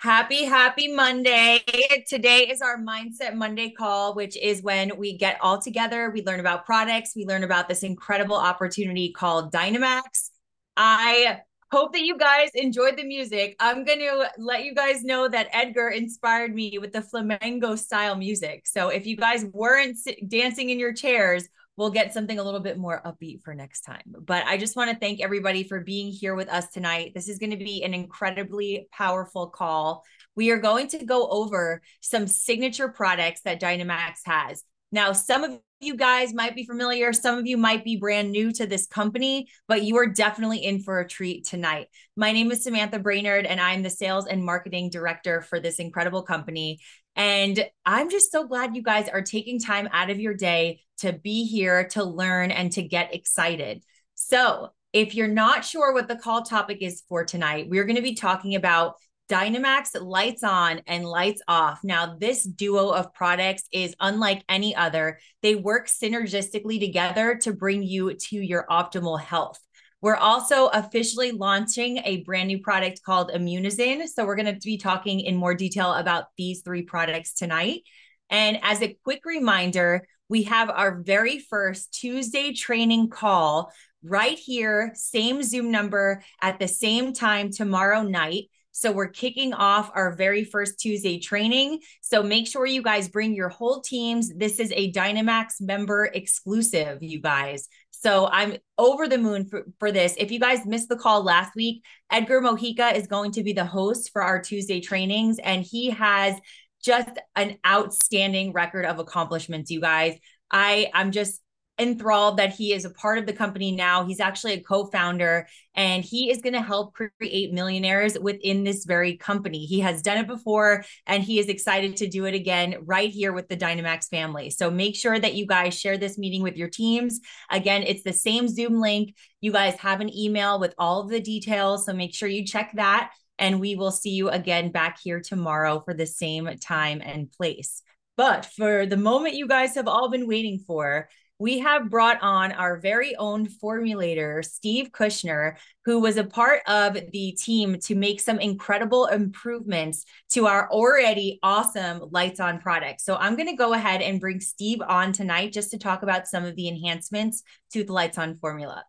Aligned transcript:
Happy, 0.00 0.44
happy 0.44 0.86
Monday. 0.86 1.60
Today 2.08 2.48
is 2.48 2.62
our 2.62 2.78
Mindset 2.78 3.34
Monday 3.34 3.70
call, 3.70 4.14
which 4.14 4.36
is 4.36 4.62
when 4.62 4.96
we 4.96 5.18
get 5.18 5.38
all 5.40 5.60
together. 5.60 6.10
We 6.10 6.22
learn 6.22 6.38
about 6.38 6.64
products, 6.64 7.14
we 7.16 7.26
learn 7.26 7.42
about 7.42 7.68
this 7.68 7.82
incredible 7.82 8.36
opportunity 8.36 9.10
called 9.10 9.52
Dynamax. 9.52 10.30
I 10.76 11.40
hope 11.72 11.94
that 11.94 12.02
you 12.02 12.16
guys 12.16 12.50
enjoyed 12.54 12.96
the 12.96 13.02
music. 13.02 13.56
I'm 13.58 13.84
going 13.84 13.98
to 13.98 14.30
let 14.38 14.62
you 14.62 14.72
guys 14.72 15.02
know 15.02 15.26
that 15.26 15.48
Edgar 15.52 15.88
inspired 15.88 16.54
me 16.54 16.78
with 16.78 16.92
the 16.92 17.02
flamenco 17.02 17.74
style 17.74 18.14
music. 18.14 18.68
So 18.68 18.90
if 18.90 19.04
you 19.04 19.16
guys 19.16 19.46
weren't 19.46 19.98
dancing 20.28 20.70
in 20.70 20.78
your 20.78 20.92
chairs, 20.92 21.48
we'll 21.78 21.90
get 21.90 22.12
something 22.12 22.40
a 22.40 22.42
little 22.42 22.60
bit 22.60 22.76
more 22.76 23.00
upbeat 23.06 23.40
for 23.42 23.54
next 23.54 23.82
time. 23.82 24.02
But 24.06 24.44
I 24.46 24.58
just 24.58 24.74
want 24.74 24.90
to 24.90 24.98
thank 24.98 25.20
everybody 25.20 25.62
for 25.62 25.80
being 25.80 26.12
here 26.12 26.34
with 26.34 26.48
us 26.48 26.68
tonight. 26.70 27.12
This 27.14 27.28
is 27.28 27.38
going 27.38 27.52
to 27.52 27.56
be 27.56 27.84
an 27.84 27.94
incredibly 27.94 28.88
powerful 28.92 29.46
call. 29.46 30.02
We 30.34 30.50
are 30.50 30.58
going 30.58 30.88
to 30.88 31.04
go 31.04 31.28
over 31.28 31.80
some 32.00 32.26
signature 32.26 32.88
products 32.88 33.42
that 33.42 33.60
Dynamax 33.60 34.16
has. 34.26 34.64
Now, 34.90 35.12
some 35.12 35.44
of 35.44 35.60
you 35.80 35.94
guys 35.94 36.34
might 36.34 36.56
be 36.56 36.64
familiar, 36.64 37.12
some 37.12 37.38
of 37.38 37.46
you 37.46 37.56
might 37.56 37.84
be 37.84 37.96
brand 37.96 38.32
new 38.32 38.50
to 38.54 38.66
this 38.66 38.86
company, 38.88 39.48
but 39.68 39.84
you 39.84 39.96
are 39.98 40.06
definitely 40.06 40.58
in 40.58 40.82
for 40.82 40.98
a 40.98 41.06
treat 41.06 41.46
tonight. 41.46 41.86
My 42.16 42.32
name 42.32 42.50
is 42.50 42.64
Samantha 42.64 42.98
Brainerd, 42.98 43.46
and 43.46 43.60
I'm 43.60 43.84
the 43.84 43.90
sales 43.90 44.26
and 44.26 44.44
marketing 44.44 44.90
director 44.90 45.42
for 45.42 45.60
this 45.60 45.78
incredible 45.78 46.22
company. 46.22 46.80
And 47.18 47.68
I'm 47.84 48.10
just 48.10 48.30
so 48.30 48.46
glad 48.46 48.76
you 48.76 48.82
guys 48.82 49.08
are 49.08 49.22
taking 49.22 49.58
time 49.58 49.88
out 49.92 50.08
of 50.08 50.20
your 50.20 50.34
day 50.34 50.80
to 50.98 51.12
be 51.12 51.44
here 51.44 51.88
to 51.88 52.04
learn 52.04 52.52
and 52.52 52.70
to 52.72 52.82
get 52.82 53.12
excited. 53.12 53.82
So, 54.14 54.70
if 54.94 55.14
you're 55.14 55.28
not 55.28 55.66
sure 55.66 55.92
what 55.92 56.08
the 56.08 56.16
call 56.16 56.42
topic 56.42 56.78
is 56.80 57.02
for 57.08 57.24
tonight, 57.24 57.68
we're 57.68 57.84
going 57.84 57.96
to 57.96 58.02
be 58.02 58.14
talking 58.14 58.54
about 58.54 58.94
Dynamax 59.28 60.00
lights 60.00 60.42
on 60.42 60.80
and 60.86 61.04
lights 61.04 61.42
off. 61.46 61.80
Now, 61.84 62.16
this 62.18 62.44
duo 62.44 62.88
of 62.88 63.12
products 63.12 63.64
is 63.70 63.94
unlike 64.00 64.42
any 64.48 64.74
other. 64.74 65.18
They 65.42 65.54
work 65.54 65.88
synergistically 65.88 66.80
together 66.80 67.34
to 67.42 67.52
bring 67.52 67.82
you 67.82 68.14
to 68.14 68.36
your 68.36 68.64
optimal 68.70 69.20
health. 69.20 69.60
We're 70.00 70.16
also 70.16 70.68
officially 70.68 71.32
launching 71.32 71.98
a 72.04 72.22
brand 72.22 72.48
new 72.48 72.60
product 72.60 73.02
called 73.02 73.32
Immunozen. 73.32 74.06
So 74.06 74.24
we're 74.24 74.36
going 74.36 74.54
to 74.54 74.60
be 74.64 74.78
talking 74.78 75.20
in 75.20 75.36
more 75.36 75.54
detail 75.54 75.92
about 75.92 76.26
these 76.36 76.62
three 76.62 76.82
products 76.82 77.34
tonight. 77.34 77.82
And 78.30 78.58
as 78.62 78.80
a 78.80 78.96
quick 79.02 79.22
reminder, 79.24 80.06
we 80.28 80.44
have 80.44 80.70
our 80.70 81.00
very 81.00 81.38
first 81.38 81.92
Tuesday 81.92 82.52
training 82.52 83.08
call 83.08 83.72
right 84.04 84.38
here, 84.38 84.92
same 84.94 85.42
Zoom 85.42 85.70
number 85.70 86.22
at 86.40 86.58
the 86.58 86.68
same 86.68 87.12
time 87.12 87.50
tomorrow 87.50 88.02
night. 88.02 88.44
So 88.70 88.92
we're 88.92 89.08
kicking 89.08 89.54
off 89.54 89.90
our 89.94 90.14
very 90.14 90.44
first 90.44 90.78
Tuesday 90.78 91.18
training. 91.18 91.80
So 92.00 92.22
make 92.22 92.46
sure 92.46 92.64
you 92.64 92.82
guys 92.82 93.08
bring 93.08 93.34
your 93.34 93.48
whole 93.48 93.80
teams. 93.80 94.32
This 94.32 94.60
is 94.60 94.72
a 94.76 94.92
Dynamax 94.92 95.60
member 95.60 96.04
exclusive, 96.04 97.02
you 97.02 97.20
guys. 97.20 97.68
So 98.00 98.28
I'm 98.30 98.56
over 98.78 99.08
the 99.08 99.18
moon 99.18 99.46
for, 99.46 99.66
for 99.80 99.90
this. 99.90 100.14
If 100.18 100.30
you 100.30 100.38
guys 100.38 100.64
missed 100.64 100.88
the 100.88 100.96
call 100.96 101.24
last 101.24 101.56
week, 101.56 101.82
Edgar 102.12 102.40
Mojica 102.40 102.94
is 102.94 103.08
going 103.08 103.32
to 103.32 103.42
be 103.42 103.52
the 103.52 103.64
host 103.64 104.10
for 104.12 104.22
our 104.22 104.40
Tuesday 104.40 104.80
trainings, 104.80 105.38
and 105.40 105.64
he 105.64 105.90
has 105.90 106.36
just 106.80 107.10
an 107.34 107.58
outstanding 107.66 108.52
record 108.52 108.84
of 108.84 109.00
accomplishments, 109.00 109.70
you 109.70 109.80
guys. 109.80 110.16
I 110.50 110.90
I'm 110.94 111.10
just 111.10 111.40
enthralled 111.78 112.38
that 112.38 112.54
he 112.54 112.72
is 112.72 112.84
a 112.84 112.90
part 112.90 113.18
of 113.18 113.26
the 113.26 113.32
company 113.32 113.70
now. 113.72 114.04
He's 114.04 114.20
actually 114.20 114.54
a 114.54 114.60
co-founder 114.60 115.46
and 115.74 116.04
he 116.04 116.30
is 116.30 116.42
going 116.42 116.54
to 116.54 116.62
help 116.62 116.94
create 116.94 117.52
millionaires 117.52 118.18
within 118.18 118.64
this 118.64 118.84
very 118.84 119.16
company. 119.16 119.64
He 119.64 119.80
has 119.80 120.02
done 120.02 120.18
it 120.18 120.26
before 120.26 120.84
and 121.06 121.22
he 121.22 121.38
is 121.38 121.46
excited 121.48 121.96
to 121.96 122.08
do 122.08 122.24
it 122.24 122.34
again 122.34 122.76
right 122.82 123.10
here 123.10 123.32
with 123.32 123.48
the 123.48 123.56
Dynamax 123.56 124.08
family. 124.08 124.50
So 124.50 124.70
make 124.70 124.96
sure 124.96 125.18
that 125.18 125.34
you 125.34 125.46
guys 125.46 125.78
share 125.78 125.96
this 125.96 126.18
meeting 126.18 126.42
with 126.42 126.56
your 126.56 126.68
teams. 126.68 127.20
Again, 127.50 127.84
it's 127.84 128.02
the 128.02 128.12
same 128.12 128.48
Zoom 128.48 128.80
link. 128.80 129.14
You 129.40 129.52
guys 129.52 129.74
have 129.76 130.00
an 130.00 130.14
email 130.14 130.58
with 130.58 130.74
all 130.78 131.02
of 131.02 131.10
the 131.10 131.20
details, 131.20 131.86
so 131.86 131.92
make 131.92 132.14
sure 132.14 132.28
you 132.28 132.44
check 132.44 132.72
that 132.74 133.12
and 133.38 133.60
we 133.60 133.76
will 133.76 133.92
see 133.92 134.10
you 134.10 134.28
again 134.30 134.72
back 134.72 134.98
here 135.02 135.20
tomorrow 135.20 135.80
for 135.84 135.94
the 135.94 136.06
same 136.06 136.48
time 136.58 137.00
and 137.04 137.30
place. 137.30 137.82
But 138.16 138.46
for 138.46 138.84
the 138.84 138.96
moment 138.96 139.36
you 139.36 139.46
guys 139.46 139.76
have 139.76 139.86
all 139.86 140.10
been 140.10 140.26
waiting 140.26 140.58
for, 140.58 141.08
we 141.38 141.60
have 141.60 141.88
brought 141.88 142.20
on 142.20 142.52
our 142.52 142.78
very 142.78 143.14
own 143.16 143.46
formulator, 143.46 144.44
Steve 144.44 144.90
Kushner, 144.90 145.56
who 145.84 146.00
was 146.00 146.16
a 146.16 146.24
part 146.24 146.62
of 146.66 146.94
the 147.12 147.32
team 147.32 147.78
to 147.80 147.94
make 147.94 148.20
some 148.20 148.40
incredible 148.40 149.06
improvements 149.06 150.04
to 150.30 150.46
our 150.46 150.68
already 150.70 151.38
awesome 151.42 152.02
Lights 152.10 152.40
On 152.40 152.58
product. 152.58 153.00
So 153.00 153.14
I'm 153.14 153.36
going 153.36 153.48
to 153.48 153.56
go 153.56 153.72
ahead 153.72 154.02
and 154.02 154.20
bring 154.20 154.40
Steve 154.40 154.80
on 154.86 155.12
tonight 155.12 155.52
just 155.52 155.70
to 155.70 155.78
talk 155.78 156.02
about 156.02 156.26
some 156.26 156.44
of 156.44 156.56
the 156.56 156.68
enhancements 156.68 157.44
to 157.72 157.84
the 157.84 157.92
Lights 157.92 158.18
On 158.18 158.34
formula. 158.34 158.84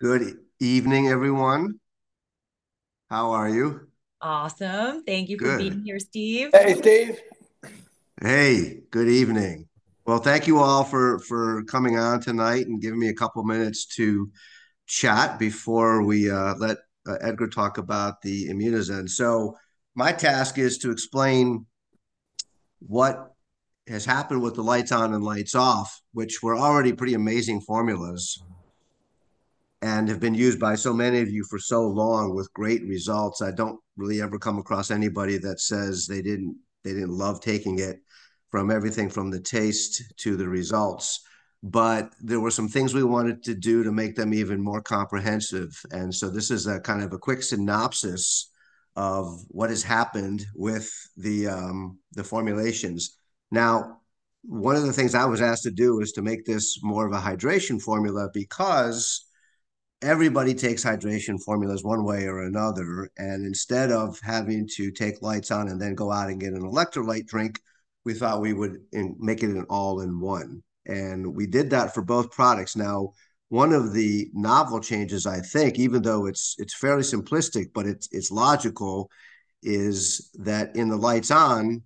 Good 0.00 0.36
evening, 0.58 1.06
everyone. 1.06 1.78
How 3.08 3.30
are 3.30 3.48
you? 3.48 3.86
Awesome. 4.20 5.04
Thank 5.04 5.28
you 5.28 5.36
Good. 5.36 5.48
for 5.48 5.58
being 5.58 5.84
here, 5.84 6.00
Steve. 6.00 6.50
Hey, 6.52 6.74
Steve. 6.74 7.20
Hey, 8.24 8.82
good 8.92 9.08
evening. 9.08 9.66
Well, 10.06 10.20
thank 10.20 10.46
you 10.46 10.60
all 10.60 10.84
for 10.84 11.18
for 11.18 11.64
coming 11.64 11.98
on 11.98 12.20
tonight 12.20 12.68
and 12.68 12.80
giving 12.80 13.00
me 13.00 13.08
a 13.08 13.14
couple 13.14 13.42
minutes 13.42 13.84
to 13.96 14.30
chat 14.86 15.40
before 15.40 16.04
we 16.04 16.30
uh, 16.30 16.54
let 16.54 16.76
uh, 17.04 17.14
Edgar 17.20 17.48
talk 17.48 17.78
about 17.78 18.22
the 18.22 18.46
Immunozen. 18.46 19.08
So, 19.08 19.56
my 19.96 20.12
task 20.12 20.56
is 20.56 20.78
to 20.78 20.92
explain 20.92 21.66
what 22.78 23.32
has 23.88 24.04
happened 24.04 24.40
with 24.40 24.54
the 24.54 24.62
lights 24.62 24.92
on 24.92 25.14
and 25.14 25.24
lights 25.24 25.56
off, 25.56 26.00
which 26.12 26.44
were 26.44 26.56
already 26.56 26.92
pretty 26.92 27.14
amazing 27.14 27.60
formulas 27.60 28.40
and 29.80 30.08
have 30.08 30.20
been 30.20 30.36
used 30.36 30.60
by 30.60 30.76
so 30.76 30.92
many 30.92 31.18
of 31.18 31.28
you 31.28 31.44
for 31.50 31.58
so 31.58 31.88
long 31.88 32.36
with 32.36 32.52
great 32.52 32.86
results. 32.86 33.42
I 33.42 33.50
don't 33.50 33.80
really 33.96 34.22
ever 34.22 34.38
come 34.38 34.58
across 34.58 34.92
anybody 34.92 35.38
that 35.38 35.58
says 35.58 36.06
they 36.06 36.22
didn't 36.22 36.56
they 36.84 36.92
didn't 36.92 37.10
love 37.10 37.40
taking 37.40 37.80
it 37.80 37.98
from 38.52 38.70
everything 38.70 39.10
from 39.10 39.30
the 39.30 39.40
taste 39.40 40.02
to 40.18 40.36
the 40.36 40.46
results. 40.46 41.20
But 41.64 42.12
there 42.20 42.40
were 42.40 42.50
some 42.50 42.68
things 42.68 42.92
we 42.92 43.02
wanted 43.02 43.42
to 43.44 43.54
do 43.54 43.82
to 43.82 43.90
make 43.90 44.14
them 44.14 44.34
even 44.34 44.60
more 44.60 44.82
comprehensive. 44.82 45.70
And 45.90 46.14
so 46.14 46.28
this 46.28 46.50
is 46.50 46.66
a 46.66 46.78
kind 46.78 47.02
of 47.02 47.12
a 47.12 47.18
quick 47.18 47.42
synopsis 47.42 48.50
of 48.94 49.42
what 49.48 49.70
has 49.70 49.82
happened 49.82 50.44
with 50.54 50.92
the 51.16 51.48
um, 51.48 51.98
the 52.12 52.22
formulations. 52.22 53.16
Now, 53.50 54.00
one 54.42 54.76
of 54.76 54.84
the 54.84 54.92
things 54.92 55.14
I 55.14 55.24
was 55.24 55.40
asked 55.40 55.62
to 55.62 55.70
do 55.70 56.00
is 56.00 56.12
to 56.12 56.22
make 56.22 56.44
this 56.44 56.78
more 56.82 57.06
of 57.06 57.12
a 57.12 57.20
hydration 57.20 57.80
formula 57.80 58.28
because 58.34 59.24
everybody 60.02 60.52
takes 60.52 60.84
hydration 60.84 61.42
formulas 61.42 61.84
one 61.84 62.04
way 62.04 62.26
or 62.26 62.42
another. 62.42 63.08
And 63.16 63.46
instead 63.46 63.92
of 63.92 64.18
having 64.20 64.68
to 64.74 64.90
take 64.90 65.22
lights 65.22 65.50
on 65.50 65.68
and 65.68 65.80
then 65.80 65.94
go 65.94 66.10
out 66.10 66.28
and 66.28 66.40
get 66.40 66.52
an 66.52 66.62
electrolyte 66.62 67.26
drink, 67.26 67.60
we 68.04 68.14
thought 68.14 68.40
we 68.40 68.52
would 68.52 68.78
in, 68.92 69.16
make 69.18 69.42
it 69.42 69.50
an 69.50 69.66
all-in-one, 69.68 70.62
and 70.86 71.34
we 71.34 71.46
did 71.46 71.70
that 71.70 71.94
for 71.94 72.02
both 72.02 72.30
products. 72.30 72.76
Now, 72.76 73.12
one 73.48 73.72
of 73.72 73.92
the 73.92 74.30
novel 74.32 74.80
changes, 74.80 75.26
I 75.26 75.40
think, 75.40 75.78
even 75.78 76.02
though 76.02 76.26
it's 76.26 76.56
it's 76.58 76.74
fairly 76.74 77.02
simplistic, 77.02 77.66
but 77.74 77.86
it's 77.86 78.08
it's 78.12 78.30
logical, 78.30 79.10
is 79.62 80.30
that 80.34 80.74
in 80.74 80.88
the 80.88 80.96
lights 80.96 81.30
on, 81.30 81.82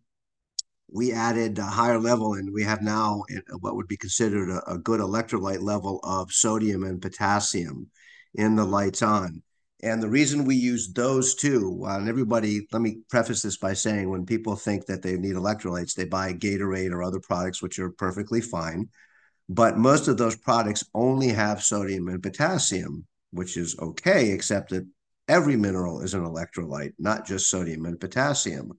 we 0.90 1.12
added 1.12 1.58
a 1.58 1.64
higher 1.64 1.98
level, 1.98 2.34
and 2.34 2.52
we 2.52 2.62
have 2.62 2.82
now 2.82 3.24
what 3.60 3.74
would 3.76 3.88
be 3.88 3.96
considered 3.96 4.48
a, 4.48 4.72
a 4.74 4.78
good 4.78 5.00
electrolyte 5.00 5.62
level 5.62 6.00
of 6.04 6.32
sodium 6.32 6.84
and 6.84 7.02
potassium 7.02 7.90
in 8.34 8.54
the 8.54 8.64
lights 8.64 9.02
on. 9.02 9.42
And 9.82 10.02
the 10.02 10.08
reason 10.08 10.44
we 10.44 10.54
use 10.54 10.92
those 10.92 11.34
two, 11.34 11.84
and 11.86 12.08
everybody, 12.08 12.66
let 12.72 12.80
me 12.80 12.98
preface 13.10 13.42
this 13.42 13.58
by 13.58 13.74
saying 13.74 14.08
when 14.08 14.24
people 14.24 14.56
think 14.56 14.86
that 14.86 15.02
they 15.02 15.18
need 15.18 15.34
electrolytes, 15.34 15.94
they 15.94 16.06
buy 16.06 16.32
Gatorade 16.32 16.92
or 16.92 17.02
other 17.02 17.20
products, 17.20 17.62
which 17.62 17.78
are 17.78 17.90
perfectly 17.90 18.40
fine. 18.40 18.88
But 19.48 19.76
most 19.76 20.08
of 20.08 20.16
those 20.16 20.36
products 20.36 20.84
only 20.94 21.28
have 21.28 21.62
sodium 21.62 22.08
and 22.08 22.22
potassium, 22.22 23.06
which 23.32 23.56
is 23.58 23.78
okay, 23.78 24.30
except 24.30 24.70
that 24.70 24.88
every 25.28 25.56
mineral 25.56 26.00
is 26.00 26.14
an 26.14 26.24
electrolyte, 26.24 26.94
not 26.98 27.26
just 27.26 27.50
sodium 27.50 27.84
and 27.84 28.00
potassium. 28.00 28.72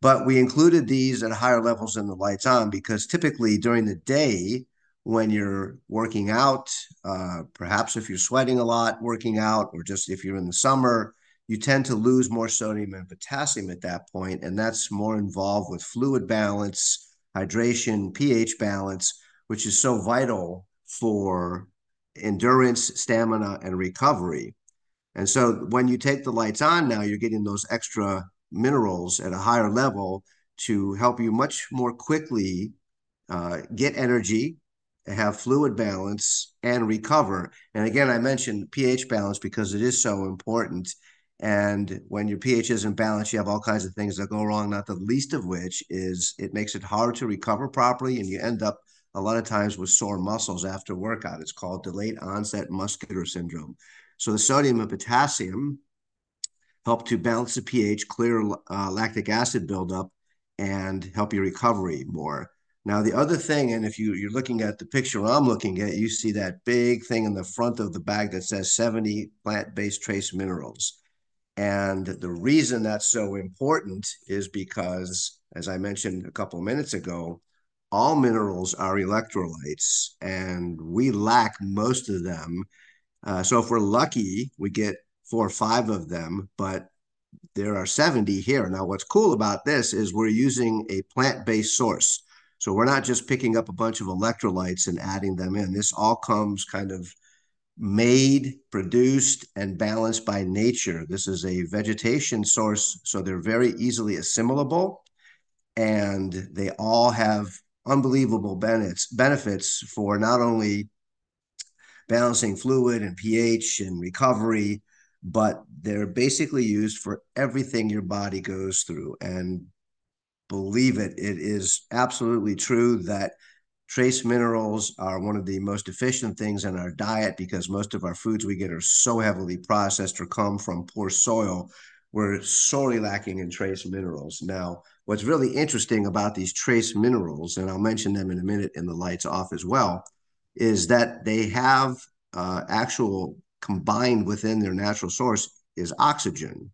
But 0.00 0.24
we 0.24 0.38
included 0.38 0.86
these 0.86 1.24
at 1.24 1.32
higher 1.32 1.60
levels 1.60 1.96
in 1.96 2.06
the 2.06 2.14
lights 2.14 2.46
on 2.46 2.70
because 2.70 3.08
typically 3.08 3.58
during 3.58 3.84
the 3.84 3.96
day, 3.96 4.66
when 5.08 5.30
you're 5.30 5.78
working 5.88 6.28
out, 6.28 6.70
uh, 7.02 7.38
perhaps 7.54 7.96
if 7.96 8.10
you're 8.10 8.18
sweating 8.18 8.58
a 8.58 8.64
lot 8.64 9.00
working 9.00 9.38
out, 9.38 9.70
or 9.72 9.82
just 9.82 10.10
if 10.10 10.22
you're 10.22 10.36
in 10.36 10.46
the 10.46 10.52
summer, 10.52 11.14
you 11.46 11.56
tend 11.56 11.86
to 11.86 11.94
lose 11.94 12.30
more 12.30 12.46
sodium 12.46 12.92
and 12.92 13.08
potassium 13.08 13.70
at 13.70 13.80
that 13.80 14.02
point, 14.12 14.44
and 14.44 14.58
that's 14.58 14.92
more 14.92 15.16
involved 15.16 15.70
with 15.70 15.82
fluid 15.82 16.28
balance, 16.28 17.10
hydration, 17.34 18.12
pH 18.12 18.58
balance, 18.58 19.18
which 19.46 19.64
is 19.64 19.80
so 19.80 20.02
vital 20.02 20.66
for 20.86 21.68
endurance, 22.20 23.00
stamina, 23.00 23.60
and 23.62 23.78
recovery. 23.78 24.54
And 25.14 25.26
so 25.26 25.54
when 25.70 25.88
you 25.88 25.96
take 25.96 26.22
the 26.22 26.32
lights 26.32 26.60
on 26.60 26.86
now, 26.86 27.00
you're 27.00 27.16
getting 27.16 27.44
those 27.44 27.64
extra 27.70 28.26
minerals 28.52 29.20
at 29.20 29.32
a 29.32 29.38
higher 29.38 29.70
level 29.70 30.22
to 30.66 30.92
help 30.92 31.18
you 31.18 31.32
much 31.32 31.68
more 31.72 31.94
quickly 31.94 32.72
uh, 33.30 33.60
get 33.74 33.96
energy, 33.96 34.58
have 35.10 35.40
fluid 35.40 35.76
balance, 35.76 36.54
and 36.62 36.86
recover. 36.86 37.50
And 37.74 37.86
again, 37.86 38.10
I 38.10 38.18
mentioned 38.18 38.70
pH 38.70 39.08
balance 39.08 39.38
because 39.38 39.74
it 39.74 39.82
is 39.82 40.02
so 40.02 40.24
important. 40.24 40.88
And 41.40 42.00
when 42.08 42.26
your 42.26 42.38
pH 42.38 42.70
isn't 42.70 42.94
balanced, 42.94 43.32
you 43.32 43.38
have 43.38 43.48
all 43.48 43.60
kinds 43.60 43.84
of 43.84 43.94
things 43.94 44.16
that 44.16 44.30
go 44.30 44.42
wrong, 44.42 44.70
not 44.70 44.86
the 44.86 44.94
least 44.94 45.32
of 45.32 45.46
which 45.46 45.84
is 45.88 46.34
it 46.38 46.52
makes 46.52 46.74
it 46.74 46.82
hard 46.82 47.14
to 47.16 47.26
recover 47.26 47.68
properly. 47.68 48.18
And 48.18 48.28
you 48.28 48.40
end 48.40 48.62
up 48.62 48.80
a 49.14 49.20
lot 49.20 49.36
of 49.36 49.44
times 49.44 49.78
with 49.78 49.90
sore 49.90 50.18
muscles 50.18 50.64
after 50.64 50.94
workout. 50.94 51.40
It's 51.40 51.52
called 51.52 51.84
delayed 51.84 52.18
onset 52.18 52.70
muscular 52.70 53.24
syndrome. 53.24 53.76
So 54.16 54.32
the 54.32 54.38
sodium 54.38 54.80
and 54.80 54.90
potassium 54.90 55.78
help 56.84 57.06
to 57.06 57.18
balance 57.18 57.54
the 57.54 57.62
pH, 57.62 58.08
clear 58.08 58.42
uh, 58.70 58.90
lactic 58.90 59.28
acid 59.28 59.66
buildup, 59.66 60.10
and 60.58 61.10
help 61.14 61.32
your 61.32 61.42
recovery 61.42 62.04
more. 62.06 62.50
Now, 62.88 63.02
the 63.02 63.12
other 63.12 63.36
thing, 63.36 63.74
and 63.74 63.84
if 63.84 63.98
you, 63.98 64.14
you're 64.14 64.30
looking 64.30 64.62
at 64.62 64.78
the 64.78 64.86
picture 64.86 65.22
I'm 65.22 65.46
looking 65.46 65.78
at, 65.82 65.98
you 65.98 66.08
see 66.08 66.32
that 66.32 66.64
big 66.64 67.04
thing 67.04 67.26
in 67.26 67.34
the 67.34 67.44
front 67.44 67.80
of 67.80 67.92
the 67.92 68.00
bag 68.00 68.30
that 68.30 68.44
says 68.44 68.72
70 68.72 69.30
plant-based 69.44 70.00
trace 70.00 70.32
minerals. 70.32 70.98
And 71.58 72.06
the 72.06 72.30
reason 72.30 72.82
that's 72.82 73.08
so 73.08 73.34
important 73.34 74.08
is 74.26 74.48
because, 74.48 75.38
as 75.54 75.68
I 75.68 75.76
mentioned 75.76 76.24
a 76.24 76.30
couple 76.30 76.60
of 76.60 76.64
minutes 76.64 76.94
ago, 76.94 77.42
all 77.92 78.16
minerals 78.16 78.72
are 78.72 78.96
electrolytes, 78.96 80.14
and 80.22 80.80
we 80.80 81.10
lack 81.10 81.56
most 81.60 82.08
of 82.08 82.24
them. 82.24 82.64
Uh, 83.22 83.42
so 83.42 83.58
if 83.58 83.68
we're 83.68 83.80
lucky, 83.80 84.50
we 84.56 84.70
get 84.70 84.96
four 85.28 85.44
or 85.44 85.50
five 85.50 85.90
of 85.90 86.08
them, 86.08 86.48
but 86.56 86.88
there 87.54 87.76
are 87.76 87.84
70 87.84 88.40
here. 88.40 88.66
Now, 88.70 88.86
what's 88.86 89.04
cool 89.04 89.34
about 89.34 89.66
this 89.66 89.92
is 89.92 90.14
we're 90.14 90.28
using 90.28 90.86
a 90.88 91.02
plant-based 91.12 91.76
source. 91.76 92.22
So 92.58 92.72
we're 92.72 92.84
not 92.84 93.04
just 93.04 93.28
picking 93.28 93.56
up 93.56 93.68
a 93.68 93.72
bunch 93.72 94.00
of 94.00 94.08
electrolytes 94.08 94.88
and 94.88 94.98
adding 94.98 95.36
them 95.36 95.56
in. 95.56 95.72
This 95.72 95.92
all 95.92 96.16
comes 96.16 96.64
kind 96.64 96.90
of 96.90 97.12
made, 97.78 98.54
produced, 98.70 99.46
and 99.54 99.78
balanced 99.78 100.26
by 100.26 100.42
nature. 100.44 101.06
This 101.08 101.28
is 101.28 101.44
a 101.44 101.62
vegetation 101.62 102.44
source, 102.44 103.00
so 103.04 103.22
they're 103.22 103.40
very 103.40 103.70
easily 103.78 104.16
assimilable, 104.16 105.04
and 105.76 106.32
they 106.52 106.70
all 106.70 107.10
have 107.10 107.48
unbelievable 107.86 108.56
benefits 108.56 109.06
benefits 109.06 109.78
for 109.94 110.18
not 110.18 110.40
only 110.40 110.88
balancing 112.08 112.56
fluid 112.56 113.02
and 113.02 113.16
pH 113.16 113.80
and 113.80 114.00
recovery, 114.00 114.82
but 115.22 115.62
they're 115.82 116.06
basically 116.06 116.64
used 116.64 116.98
for 116.98 117.22
everything 117.36 117.88
your 117.88 118.02
body 118.02 118.40
goes 118.40 118.82
through. 118.82 119.16
And 119.20 119.66
believe 120.48 120.98
it, 120.98 121.12
it 121.18 121.38
is 121.38 121.86
absolutely 121.92 122.54
true 122.54 122.98
that 123.04 123.32
trace 123.88 124.24
minerals 124.24 124.94
are 124.98 125.20
one 125.20 125.36
of 125.36 125.46
the 125.46 125.58
most 125.60 125.88
efficient 125.88 126.38
things 126.38 126.64
in 126.64 126.76
our 126.76 126.90
diet 126.90 127.36
because 127.36 127.70
most 127.70 127.94
of 127.94 128.04
our 128.04 128.14
foods 128.14 128.44
we 128.44 128.56
get 128.56 128.70
are 128.70 128.80
so 128.80 129.18
heavily 129.18 129.56
processed 129.56 130.20
or 130.20 130.26
come 130.26 130.58
from 130.58 130.86
poor 130.86 131.08
soil. 131.08 131.70
We're 132.12 132.42
sorely 132.42 133.00
lacking 133.00 133.38
in 133.38 133.50
trace 133.50 133.86
minerals. 133.86 134.40
Now, 134.42 134.82
what's 135.04 135.24
really 135.24 135.54
interesting 135.54 136.06
about 136.06 136.34
these 136.34 136.52
trace 136.52 136.94
minerals, 136.96 137.56
and 137.56 137.68
I'll 137.70 137.78
mention 137.78 138.12
them 138.12 138.30
in 138.30 138.38
a 138.38 138.44
minute 138.44 138.72
in 138.74 138.86
the 138.86 138.94
lights 138.94 139.26
off 139.26 139.52
as 139.52 139.64
well, 139.64 140.04
is 140.56 140.86
that 140.88 141.24
they 141.24 141.48
have 141.48 141.96
uh, 142.34 142.62
actual 142.68 143.36
combined 143.60 144.26
within 144.26 144.60
their 144.60 144.74
natural 144.74 145.10
source 145.10 145.62
is 145.76 145.94
oxygen. 145.98 146.70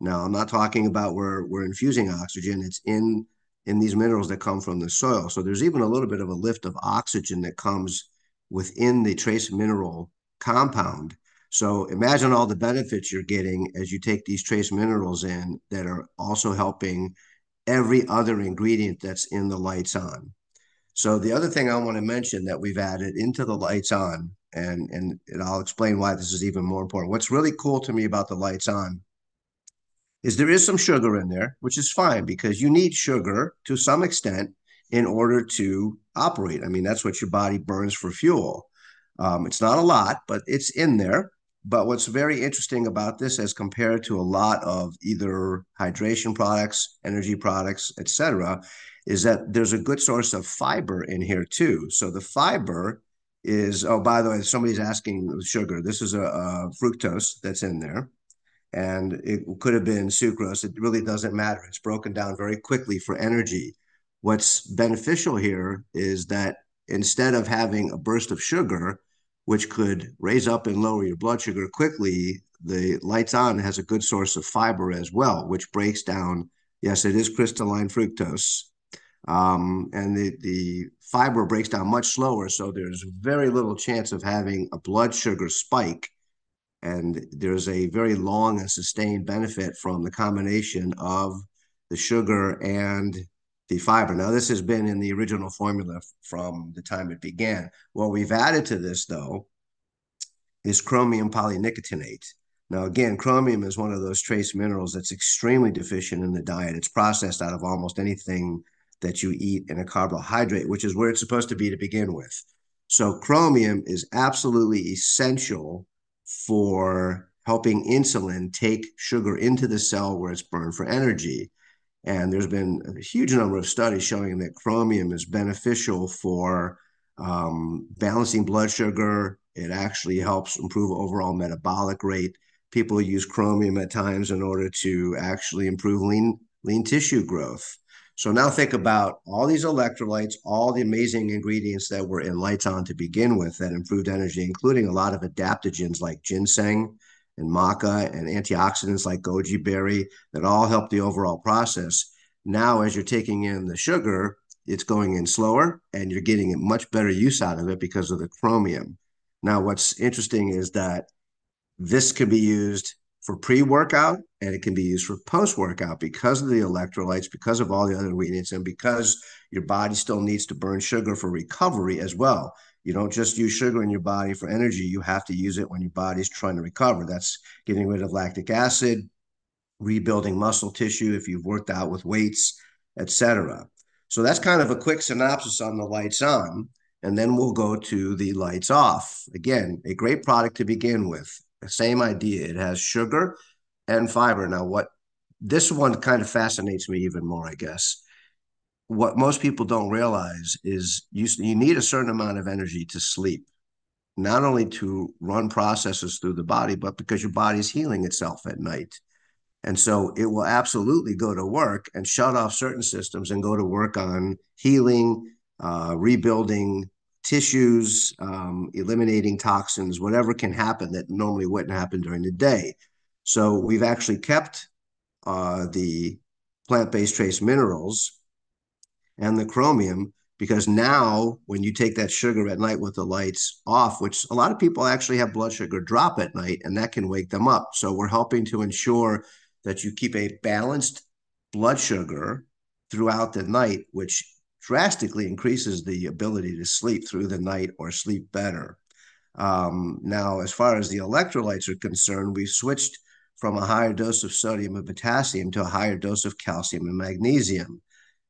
Now, 0.00 0.20
I'm 0.20 0.32
not 0.32 0.48
talking 0.48 0.86
about 0.86 1.14
where 1.14 1.44
we're 1.44 1.64
infusing 1.64 2.10
oxygen. 2.10 2.62
It's 2.62 2.80
in 2.84 3.26
in 3.66 3.78
these 3.78 3.96
minerals 3.96 4.28
that 4.28 4.40
come 4.40 4.60
from 4.60 4.78
the 4.78 4.90
soil. 4.90 5.30
So 5.30 5.42
there's 5.42 5.62
even 5.62 5.80
a 5.80 5.86
little 5.86 6.08
bit 6.08 6.20
of 6.20 6.28
a 6.28 6.34
lift 6.34 6.66
of 6.66 6.76
oxygen 6.82 7.40
that 7.42 7.56
comes 7.56 8.10
within 8.50 9.02
the 9.02 9.14
trace 9.14 9.50
mineral 9.50 10.10
compound. 10.38 11.16
So 11.48 11.86
imagine 11.86 12.32
all 12.32 12.46
the 12.46 12.56
benefits 12.56 13.12
you're 13.12 13.22
getting 13.22 13.70
as 13.74 13.90
you 13.90 13.98
take 13.98 14.24
these 14.24 14.42
trace 14.42 14.70
minerals 14.70 15.24
in 15.24 15.60
that 15.70 15.86
are 15.86 16.04
also 16.18 16.52
helping 16.52 17.14
every 17.66 18.06
other 18.08 18.40
ingredient 18.40 19.00
that's 19.00 19.32
in 19.32 19.48
the 19.48 19.56
lights 19.56 19.96
on. 19.96 20.32
So 20.92 21.18
the 21.18 21.32
other 21.32 21.48
thing 21.48 21.70
I 21.70 21.76
want 21.76 21.96
to 21.96 22.02
mention 22.02 22.44
that 22.44 22.60
we've 22.60 22.78
added 22.78 23.16
into 23.16 23.44
the 23.44 23.56
lights 23.56 23.92
on, 23.92 24.30
and, 24.52 24.90
and, 24.90 25.18
and 25.28 25.42
I'll 25.42 25.60
explain 25.60 25.98
why 25.98 26.14
this 26.14 26.32
is 26.32 26.44
even 26.44 26.64
more 26.64 26.82
important. 26.82 27.10
What's 27.10 27.30
really 27.30 27.52
cool 27.58 27.80
to 27.80 27.92
me 27.92 28.04
about 28.04 28.28
the 28.28 28.36
lights 28.36 28.68
on 28.68 29.00
is 30.24 30.36
there 30.36 30.50
is 30.50 30.66
some 30.66 30.78
sugar 30.78 31.20
in 31.20 31.28
there, 31.28 31.56
which 31.60 31.78
is 31.78 31.92
fine 31.92 32.24
because 32.24 32.60
you 32.60 32.70
need 32.70 32.94
sugar 32.94 33.54
to 33.66 33.76
some 33.76 34.02
extent 34.02 34.50
in 34.90 35.06
order 35.06 35.44
to 35.44 35.98
operate. 36.16 36.62
I 36.64 36.68
mean, 36.68 36.82
that's 36.82 37.04
what 37.04 37.20
your 37.20 37.30
body 37.30 37.58
burns 37.58 37.94
for 37.94 38.10
fuel. 38.10 38.68
Um, 39.18 39.46
it's 39.46 39.60
not 39.60 39.78
a 39.78 39.82
lot, 39.82 40.22
but 40.26 40.42
it's 40.46 40.70
in 40.70 40.96
there. 40.96 41.30
But 41.66 41.86
what's 41.86 42.06
very 42.06 42.42
interesting 42.42 42.86
about 42.86 43.18
this, 43.18 43.38
as 43.38 43.54
compared 43.54 44.02
to 44.04 44.20
a 44.20 44.22
lot 44.22 44.62
of 44.64 44.94
either 45.02 45.64
hydration 45.80 46.34
products, 46.34 46.98
energy 47.04 47.36
products, 47.36 47.92
etc., 47.98 48.60
is 49.06 49.22
that 49.22 49.52
there's 49.52 49.72
a 49.72 49.78
good 49.78 50.00
source 50.00 50.34
of 50.34 50.46
fiber 50.46 51.04
in 51.04 51.22
here 51.22 51.44
too. 51.44 51.88
So 51.90 52.10
the 52.10 52.20
fiber 52.20 53.02
is 53.44 53.84
oh, 53.84 54.00
by 54.00 54.22
the 54.22 54.30
way, 54.30 54.40
somebody's 54.40 54.80
asking 54.80 55.38
sugar. 55.44 55.82
This 55.82 56.00
is 56.00 56.14
a, 56.14 56.22
a 56.22 56.70
fructose 56.82 57.40
that's 57.42 57.62
in 57.62 57.78
there, 57.78 58.08
and 58.74 59.14
it 59.24 59.44
could 59.60 59.74
have 59.74 59.84
been 59.84 60.08
sucrose. 60.08 60.64
It 60.64 60.72
really 60.76 61.02
doesn't 61.02 61.32
matter. 61.32 61.62
It's 61.66 61.78
broken 61.78 62.12
down 62.12 62.36
very 62.36 62.56
quickly 62.56 62.98
for 62.98 63.16
energy. 63.16 63.74
What's 64.20 64.62
beneficial 64.62 65.36
here 65.36 65.84
is 65.94 66.26
that 66.26 66.56
instead 66.88 67.34
of 67.34 67.46
having 67.46 67.92
a 67.92 67.98
burst 67.98 68.30
of 68.30 68.42
sugar, 68.42 69.00
which 69.44 69.70
could 69.70 70.08
raise 70.18 70.48
up 70.48 70.66
and 70.66 70.82
lower 70.82 71.04
your 71.04 71.16
blood 71.16 71.40
sugar 71.40 71.68
quickly, 71.72 72.42
the 72.64 72.98
lights 73.02 73.34
on 73.34 73.58
has 73.58 73.78
a 73.78 73.82
good 73.82 74.02
source 74.02 74.36
of 74.36 74.44
fiber 74.44 74.90
as 74.90 75.12
well, 75.12 75.46
which 75.46 75.70
breaks 75.72 76.02
down. 76.02 76.50
Yes, 76.82 77.04
it 77.04 77.14
is 77.14 77.28
crystalline 77.28 77.88
fructose, 77.88 78.64
um, 79.28 79.88
and 79.92 80.16
the, 80.16 80.36
the 80.40 80.86
fiber 81.00 81.46
breaks 81.46 81.68
down 81.68 81.86
much 81.88 82.08
slower. 82.08 82.48
So 82.48 82.72
there's 82.72 83.04
very 83.20 83.50
little 83.50 83.76
chance 83.76 84.12
of 84.12 84.22
having 84.22 84.68
a 84.72 84.78
blood 84.78 85.14
sugar 85.14 85.48
spike. 85.48 86.08
And 86.84 87.26
there's 87.32 87.68
a 87.68 87.88
very 87.88 88.14
long 88.14 88.60
and 88.60 88.70
sustained 88.70 89.24
benefit 89.24 89.74
from 89.78 90.04
the 90.04 90.10
combination 90.10 90.92
of 90.98 91.34
the 91.88 91.96
sugar 91.96 92.62
and 92.62 93.16
the 93.70 93.78
fiber. 93.78 94.14
Now, 94.14 94.30
this 94.30 94.50
has 94.50 94.60
been 94.60 94.86
in 94.86 95.00
the 95.00 95.12
original 95.14 95.48
formula 95.48 96.02
from 96.20 96.72
the 96.76 96.82
time 96.82 97.10
it 97.10 97.22
began. 97.22 97.70
What 97.94 98.10
we've 98.10 98.30
added 98.30 98.66
to 98.66 98.76
this, 98.76 99.06
though, 99.06 99.46
is 100.62 100.82
chromium 100.82 101.30
polynicotinate. 101.30 102.26
Now, 102.68 102.84
again, 102.84 103.16
chromium 103.16 103.64
is 103.64 103.78
one 103.78 103.92
of 103.92 104.02
those 104.02 104.20
trace 104.20 104.54
minerals 104.54 104.92
that's 104.92 105.12
extremely 105.12 105.70
deficient 105.70 106.22
in 106.22 106.34
the 106.34 106.42
diet. 106.42 106.76
It's 106.76 106.88
processed 106.88 107.40
out 107.40 107.54
of 107.54 107.64
almost 107.64 107.98
anything 107.98 108.62
that 109.00 109.22
you 109.22 109.34
eat 109.38 109.64
in 109.70 109.78
a 109.78 109.84
carbohydrate, 109.84 110.68
which 110.68 110.84
is 110.84 110.94
where 110.94 111.08
it's 111.08 111.20
supposed 111.20 111.48
to 111.48 111.56
be 111.56 111.70
to 111.70 111.78
begin 111.78 112.12
with. 112.12 112.44
So, 112.88 113.18
chromium 113.20 113.82
is 113.86 114.06
absolutely 114.12 114.80
essential 114.80 115.86
for 116.26 117.30
helping 117.46 117.84
insulin 117.84 118.52
take 118.52 118.86
sugar 118.96 119.36
into 119.36 119.66
the 119.66 119.78
cell 119.78 120.18
where 120.18 120.32
it's 120.32 120.42
burned 120.42 120.74
for 120.74 120.86
energy. 120.86 121.50
And 122.04 122.32
there's 122.32 122.46
been 122.46 122.82
a 122.86 123.00
huge 123.00 123.32
number 123.34 123.56
of 123.56 123.66
studies 123.66 124.02
showing 124.02 124.38
that 124.38 124.54
chromium 124.54 125.12
is 125.12 125.24
beneficial 125.24 126.08
for 126.08 126.78
um, 127.18 127.86
balancing 127.96 128.44
blood 128.44 128.70
sugar. 128.70 129.38
It 129.54 129.70
actually 129.70 130.18
helps 130.18 130.58
improve 130.58 130.90
overall 130.90 131.34
metabolic 131.34 132.02
rate. 132.02 132.36
People 132.70 133.00
use 133.00 133.24
chromium 133.24 133.78
at 133.78 133.90
times 133.90 134.30
in 134.30 134.42
order 134.42 134.68
to 134.82 135.16
actually 135.18 135.66
improve 135.66 136.02
lean 136.02 136.38
lean 136.64 136.82
tissue 136.82 137.24
growth. 137.24 137.76
So 138.16 138.30
now 138.30 138.48
think 138.48 138.72
about 138.72 139.20
all 139.26 139.46
these 139.46 139.64
electrolytes, 139.64 140.34
all 140.44 140.72
the 140.72 140.82
amazing 140.82 141.30
ingredients 141.30 141.88
that 141.88 142.06
were 142.06 142.20
in 142.20 142.38
lights 142.38 142.64
on 142.64 142.84
to 142.84 142.94
begin 142.94 143.36
with 143.36 143.58
that 143.58 143.72
improved 143.72 144.08
energy, 144.08 144.44
including 144.44 144.86
a 144.86 144.92
lot 144.92 145.14
of 145.14 145.22
adaptogens 145.22 146.00
like 146.00 146.22
ginseng 146.22 146.96
and 147.36 147.50
maca 147.50 148.12
and 148.12 148.28
antioxidants 148.28 149.04
like 149.04 149.20
goji 149.20 149.62
berry 149.62 150.08
that 150.32 150.44
all 150.44 150.66
help 150.66 150.90
the 150.90 151.00
overall 151.00 151.38
process. 151.38 152.12
Now, 152.44 152.82
as 152.82 152.94
you're 152.94 153.04
taking 153.04 153.44
in 153.44 153.66
the 153.66 153.76
sugar, 153.76 154.36
it's 154.66 154.84
going 154.84 155.16
in 155.16 155.26
slower 155.26 155.80
and 155.92 156.12
you're 156.12 156.20
getting 156.20 156.54
a 156.54 156.58
much 156.58 156.90
better 156.92 157.10
use 157.10 157.42
out 157.42 157.58
of 157.58 157.68
it 157.68 157.80
because 157.80 158.12
of 158.12 158.20
the 158.20 158.28
chromium. 158.28 158.96
Now, 159.42 159.60
what's 159.60 159.98
interesting 159.98 160.50
is 160.50 160.70
that 160.70 161.06
this 161.78 162.12
can 162.12 162.28
be 162.28 162.38
used 162.38 162.94
for 163.24 163.36
pre-workout 163.36 164.18
and 164.40 164.54
it 164.54 164.62
can 164.62 164.74
be 164.74 164.82
used 164.82 165.06
for 165.06 165.16
post-workout 165.26 165.98
because 165.98 166.42
of 166.42 166.48
the 166.48 166.60
electrolytes, 166.60 167.30
because 167.30 167.58
of 167.58 167.72
all 167.72 167.88
the 167.88 167.96
other 167.96 168.10
ingredients, 168.10 168.52
and 168.52 168.64
because 168.64 169.22
your 169.50 169.64
body 169.64 169.94
still 169.94 170.20
needs 170.20 170.46
to 170.46 170.54
burn 170.54 170.78
sugar 170.78 171.16
for 171.16 171.30
recovery 171.30 172.00
as 172.00 172.14
well. 172.14 172.54
You 172.84 172.92
don't 172.92 173.12
just 173.12 173.38
use 173.38 173.52
sugar 173.52 173.82
in 173.82 173.88
your 173.88 174.00
body 174.00 174.34
for 174.34 174.48
energy. 174.48 174.82
You 174.82 175.00
have 175.00 175.24
to 175.26 175.34
use 175.34 175.56
it 175.56 175.70
when 175.70 175.80
your 175.80 175.90
body's 175.90 176.28
trying 176.28 176.56
to 176.56 176.62
recover. 176.62 177.06
That's 177.06 177.38
getting 177.64 177.88
rid 177.88 178.02
of 178.02 178.12
lactic 178.12 178.50
acid, 178.50 179.08
rebuilding 179.78 180.38
muscle 180.38 180.70
tissue 180.70 181.14
if 181.14 181.26
you've 181.26 181.46
worked 181.46 181.70
out 181.70 181.90
with 181.90 182.04
weights, 182.04 182.60
etc. 182.98 183.66
So 184.08 184.22
that's 184.22 184.38
kind 184.38 184.60
of 184.60 184.70
a 184.70 184.76
quick 184.76 185.00
synopsis 185.00 185.62
on 185.62 185.78
the 185.78 185.84
lights 185.84 186.20
on. 186.20 186.68
And 187.02 187.16
then 187.16 187.36
we'll 187.36 187.52
go 187.52 187.76
to 187.76 188.16
the 188.16 188.32
lights 188.34 188.70
off. 188.70 189.24
Again, 189.34 189.82
a 189.86 189.94
great 189.94 190.22
product 190.22 190.58
to 190.58 190.64
begin 190.64 191.08
with. 191.08 191.43
Same 191.66 192.02
idea. 192.02 192.46
It 192.46 192.56
has 192.56 192.80
sugar 192.80 193.36
and 193.88 194.10
fiber. 194.10 194.46
Now, 194.48 194.64
what 194.64 194.88
this 195.40 195.70
one 195.70 196.00
kind 196.00 196.22
of 196.22 196.30
fascinates 196.30 196.88
me 196.88 197.00
even 197.00 197.26
more, 197.26 197.46
I 197.46 197.54
guess. 197.54 198.02
What 198.88 199.16
most 199.16 199.40
people 199.40 199.64
don't 199.64 199.90
realize 199.90 200.56
is 200.62 201.06
you, 201.10 201.26
you 201.38 201.54
need 201.54 201.76
a 201.76 201.82
certain 201.82 202.10
amount 202.10 202.38
of 202.38 202.46
energy 202.46 202.84
to 202.86 203.00
sleep, 203.00 203.46
not 204.16 204.44
only 204.44 204.66
to 204.66 205.12
run 205.20 205.48
processes 205.48 206.18
through 206.18 206.34
the 206.34 206.44
body, 206.44 206.76
but 206.76 206.96
because 206.96 207.22
your 207.22 207.32
body's 207.32 207.70
healing 207.70 208.04
itself 208.04 208.42
at 208.46 208.60
night. 208.60 208.94
And 209.64 209.78
so 209.78 210.12
it 210.16 210.26
will 210.26 210.44
absolutely 210.44 211.16
go 211.16 211.34
to 211.34 211.46
work 211.46 211.86
and 211.94 212.06
shut 212.06 212.36
off 212.36 212.52
certain 212.52 212.82
systems 212.82 213.30
and 213.30 213.42
go 213.42 213.56
to 213.56 213.64
work 213.64 213.96
on 213.96 214.36
healing, 214.56 215.32
uh, 215.60 215.94
rebuilding 215.96 216.90
tissues, 217.24 218.12
um, 218.18 218.70
eliminating 218.74 219.38
toxins, 219.38 220.00
whatever 220.00 220.34
can 220.34 220.52
happen 220.52 220.92
that 220.92 221.10
normally 221.10 221.46
wouldn't 221.46 221.72
happen 221.72 222.00
during 222.00 222.22
the 222.22 222.30
day. 222.30 222.74
So 223.24 223.58
we've 223.58 223.82
actually 223.82 224.18
kept 224.18 224.68
uh, 225.26 225.66
the 225.72 226.18
plant-based 226.68 227.16
trace 227.16 227.40
minerals 227.40 228.12
and 229.18 229.38
the 229.38 229.46
chromium 229.46 230.12
because 230.38 230.68
now 230.68 231.38
when 231.46 231.62
you 231.62 231.72
take 231.72 231.94
that 231.96 232.10
sugar 232.10 232.48
at 232.48 232.58
night 232.58 232.80
with 232.80 232.94
the 232.94 233.04
lights 233.04 233.60
off 233.66 234.00
which 234.00 234.26
a 234.30 234.34
lot 234.34 234.50
of 234.50 234.58
people 234.58 234.84
actually 234.84 235.18
have 235.18 235.32
blood 235.32 235.52
sugar 235.52 235.80
drop 235.80 236.18
at 236.18 236.34
night 236.34 236.60
and 236.64 236.76
that 236.76 236.90
can 236.90 237.08
wake 237.08 237.30
them 237.30 237.46
up 237.46 237.70
so 237.74 237.92
we're 237.92 238.08
helping 238.08 238.44
to 238.44 238.62
ensure 238.62 239.24
that 239.64 239.84
you 239.84 239.92
keep 239.92 240.16
a 240.16 240.36
balanced 240.42 241.02
blood 241.52 241.78
sugar 241.78 242.44
throughout 242.90 243.32
the 243.32 243.42
night, 243.42 243.86
which 243.92 244.24
drastically 244.66 245.26
increases 245.26 245.84
the 245.84 246.06
ability 246.06 246.56
to 246.56 246.64
sleep 246.64 247.08
through 247.08 247.26
the 247.26 247.38
night 247.38 247.70
or 247.78 247.90
sleep 247.90 248.30
better. 248.32 248.78
Um, 249.34 249.98
now, 250.02 250.40
as 250.40 250.52
far 250.52 250.76
as 250.76 250.88
the 250.88 250.98
electrolytes 250.98 251.68
are 251.68 251.76
concerned, 251.76 252.36
we 252.36 252.46
switched 252.46 252.98
from 253.36 253.58
a 253.58 253.66
higher 253.66 253.92
dose 253.92 254.24
of 254.24 254.32
sodium 254.32 254.76
and 254.76 254.86
potassium 254.86 255.50
to 255.50 255.62
a 255.62 255.64
higher 255.64 255.98
dose 255.98 256.24
of 256.24 256.38
calcium 256.38 256.86
and 256.86 256.96
magnesium. 256.96 257.82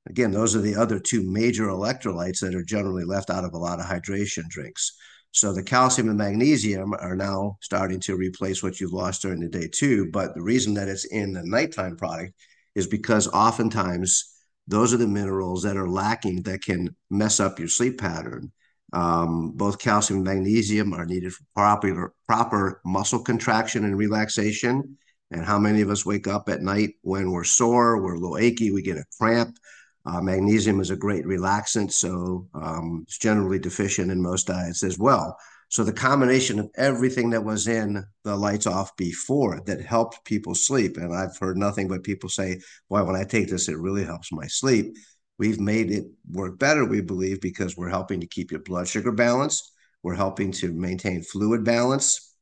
Again, 0.08 0.32
those 0.32 0.56
are 0.56 0.60
the 0.60 0.76
other 0.76 0.98
two 0.98 1.22
major 1.22 1.66
electrolytes 1.66 2.40
that 2.40 2.54
are 2.54 2.64
generally 2.64 3.04
left 3.04 3.30
out 3.30 3.44
of 3.44 3.54
a 3.54 3.58
lot 3.58 3.80
of 3.80 3.86
hydration 3.86 4.48
drinks. 4.48 4.96
So 5.30 5.52
the 5.52 5.62
calcium 5.62 6.08
and 6.08 6.18
magnesium 6.18 6.94
are 6.94 7.16
now 7.16 7.58
starting 7.60 8.00
to 8.00 8.16
replace 8.16 8.62
what 8.62 8.80
you've 8.80 8.92
lost 8.92 9.22
during 9.22 9.40
the 9.40 9.48
day 9.48 9.68
too. 9.68 10.10
But 10.10 10.34
the 10.34 10.42
reason 10.42 10.74
that 10.74 10.88
it's 10.88 11.04
in 11.06 11.32
the 11.32 11.42
nighttime 11.44 11.96
product 11.96 12.34
is 12.74 12.86
because 12.86 13.28
oftentimes 13.28 14.33
those 14.66 14.94
are 14.94 14.98
the 14.98 15.06
minerals 15.06 15.62
that 15.62 15.76
are 15.76 15.88
lacking 15.88 16.42
that 16.42 16.62
can 16.62 16.94
mess 17.10 17.40
up 17.40 17.58
your 17.58 17.68
sleep 17.68 17.98
pattern. 17.98 18.52
Um, 18.92 19.52
both 19.52 19.78
calcium 19.78 20.18
and 20.18 20.26
magnesium 20.26 20.92
are 20.94 21.04
needed 21.04 21.32
for 21.32 21.42
proper, 21.54 22.14
proper 22.28 22.80
muscle 22.84 23.18
contraction 23.18 23.84
and 23.84 23.98
relaxation. 23.98 24.96
And 25.30 25.44
how 25.44 25.58
many 25.58 25.80
of 25.80 25.90
us 25.90 26.06
wake 26.06 26.28
up 26.28 26.48
at 26.48 26.62
night 26.62 26.94
when 27.02 27.30
we're 27.30 27.44
sore, 27.44 28.00
we're 28.00 28.14
a 28.14 28.20
little 28.20 28.38
achy, 28.38 28.70
we 28.70 28.82
get 28.82 28.98
a 28.98 29.04
cramp, 29.18 29.58
uh, 30.06 30.20
magnesium 30.20 30.80
is 30.80 30.90
a 30.90 30.96
great 30.96 31.24
relaxant, 31.24 31.90
so 31.90 32.46
um, 32.54 33.04
it's 33.06 33.18
generally 33.18 33.58
deficient 33.58 34.10
in 34.10 34.20
most 34.20 34.46
diets 34.46 34.82
as 34.82 34.98
well. 34.98 35.36
So 35.74 35.82
the 35.82 35.92
combination 35.92 36.60
of 36.60 36.70
everything 36.76 37.30
that 37.30 37.42
was 37.42 37.66
in 37.66 38.04
the 38.22 38.36
lights 38.36 38.68
off 38.68 38.96
before 38.96 39.60
that 39.66 39.80
helped 39.80 40.24
people 40.24 40.54
sleep, 40.54 40.98
and 40.98 41.12
I've 41.12 41.36
heard 41.36 41.56
nothing 41.56 41.88
but 41.88 42.04
people 42.04 42.28
say, 42.28 42.60
"Boy, 42.88 43.02
when 43.02 43.16
I 43.16 43.24
take 43.24 43.48
this, 43.48 43.68
it 43.68 43.76
really 43.76 44.04
helps 44.04 44.30
my 44.30 44.46
sleep." 44.46 44.96
We've 45.36 45.58
made 45.58 45.90
it 45.90 46.04
work 46.30 46.60
better, 46.60 46.84
we 46.84 47.00
believe, 47.00 47.40
because 47.40 47.76
we're 47.76 47.88
helping 47.88 48.20
to 48.20 48.26
keep 48.28 48.52
your 48.52 48.60
blood 48.60 48.86
sugar 48.86 49.10
balanced. 49.10 49.72
We're 50.04 50.14
helping 50.14 50.52
to 50.52 50.72
maintain 50.72 51.24
fluid 51.24 51.64
balance. 51.64 52.36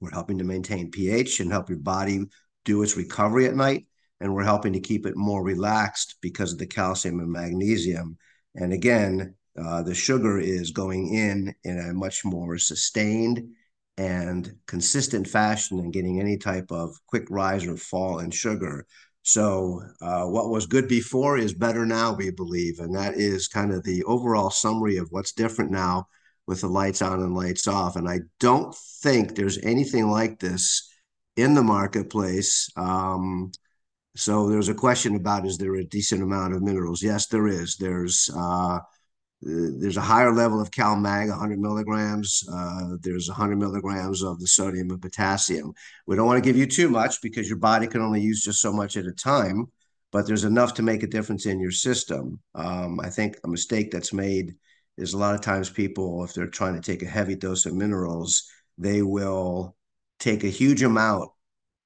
We're 0.00 0.10
helping 0.10 0.38
to 0.38 0.44
maintain 0.44 0.90
pH 0.90 1.38
and 1.38 1.52
help 1.52 1.68
your 1.68 1.78
body 1.78 2.24
do 2.64 2.82
its 2.82 2.96
recovery 2.96 3.46
at 3.46 3.54
night 3.54 3.86
and 4.20 4.34
we're 4.34 4.42
helping 4.42 4.72
to 4.72 4.80
keep 4.80 5.06
it 5.06 5.16
more 5.16 5.44
relaxed 5.44 6.16
because 6.20 6.52
of 6.52 6.58
the 6.58 6.66
calcium 6.66 7.20
and 7.20 7.30
magnesium. 7.30 8.18
And 8.56 8.72
again, 8.72 9.36
uh, 9.58 9.82
the 9.82 9.94
sugar 9.94 10.38
is 10.38 10.70
going 10.70 11.14
in 11.14 11.54
in 11.64 11.78
a 11.78 11.94
much 11.94 12.24
more 12.24 12.58
sustained 12.58 13.48
and 13.98 14.54
consistent 14.66 15.26
fashion 15.26 15.78
and 15.78 15.92
getting 15.92 16.20
any 16.20 16.36
type 16.36 16.70
of 16.70 16.94
quick 17.06 17.26
rise 17.30 17.66
or 17.66 17.76
fall 17.76 18.18
in 18.18 18.30
sugar. 18.30 18.86
So, 19.22 19.82
uh, 20.00 20.24
what 20.26 20.50
was 20.50 20.66
good 20.66 20.86
before 20.86 21.36
is 21.38 21.52
better 21.52 21.84
now, 21.84 22.12
we 22.12 22.30
believe. 22.30 22.78
And 22.78 22.94
that 22.94 23.14
is 23.14 23.48
kind 23.48 23.72
of 23.72 23.82
the 23.82 24.04
overall 24.04 24.50
summary 24.50 24.98
of 24.98 25.08
what's 25.10 25.32
different 25.32 25.70
now 25.70 26.06
with 26.46 26.60
the 26.60 26.68
lights 26.68 27.02
on 27.02 27.20
and 27.20 27.34
lights 27.34 27.66
off. 27.66 27.96
And 27.96 28.08
I 28.08 28.20
don't 28.38 28.74
think 29.02 29.34
there's 29.34 29.58
anything 29.58 30.08
like 30.10 30.38
this 30.38 30.88
in 31.36 31.54
the 31.54 31.62
marketplace. 31.62 32.70
Um, 32.76 33.50
so 34.14 34.48
there's 34.48 34.68
a 34.68 34.74
question 34.74 35.14
about 35.16 35.46
is 35.46 35.58
there 35.58 35.74
a 35.74 35.84
decent 35.84 36.22
amount 36.22 36.54
of 36.54 36.62
minerals? 36.62 37.02
Yes, 37.02 37.26
there 37.26 37.48
is. 37.48 37.76
There's 37.76 38.30
uh, 38.34 38.78
there's 39.42 39.96
a 39.96 40.02
higher 40.02 40.32
level 40.32 40.60
of 40.60 40.70
CalMag, 40.70 41.28
100 41.28 41.58
milligrams. 41.58 42.42
Uh, 42.50 42.96
there's 43.02 43.28
100 43.28 43.56
milligrams 43.58 44.22
of 44.22 44.40
the 44.40 44.46
sodium 44.46 44.90
and 44.90 45.00
potassium. 45.00 45.72
We 46.06 46.16
don't 46.16 46.26
want 46.26 46.42
to 46.42 46.48
give 46.48 46.56
you 46.56 46.66
too 46.66 46.88
much 46.88 47.20
because 47.22 47.48
your 47.48 47.58
body 47.58 47.86
can 47.86 48.00
only 48.00 48.20
use 48.20 48.42
just 48.42 48.60
so 48.60 48.72
much 48.72 48.96
at 48.96 49.06
a 49.06 49.12
time, 49.12 49.66
but 50.10 50.26
there's 50.26 50.44
enough 50.44 50.74
to 50.74 50.82
make 50.82 51.02
a 51.02 51.08
difference 51.08 51.46
in 51.46 51.60
your 51.60 51.70
system. 51.70 52.40
Um, 52.54 52.98
I 53.00 53.10
think 53.10 53.38
a 53.44 53.48
mistake 53.48 53.90
that's 53.90 54.12
made 54.12 54.54
is 54.96 55.12
a 55.12 55.18
lot 55.18 55.34
of 55.34 55.42
times 55.42 55.68
people, 55.68 56.24
if 56.24 56.32
they're 56.32 56.46
trying 56.46 56.74
to 56.74 56.80
take 56.80 57.02
a 57.02 57.06
heavy 57.06 57.36
dose 57.36 57.66
of 57.66 57.74
minerals, 57.74 58.50
they 58.78 59.02
will 59.02 59.76
take 60.18 60.44
a 60.44 60.48
huge 60.48 60.82
amount 60.82 61.30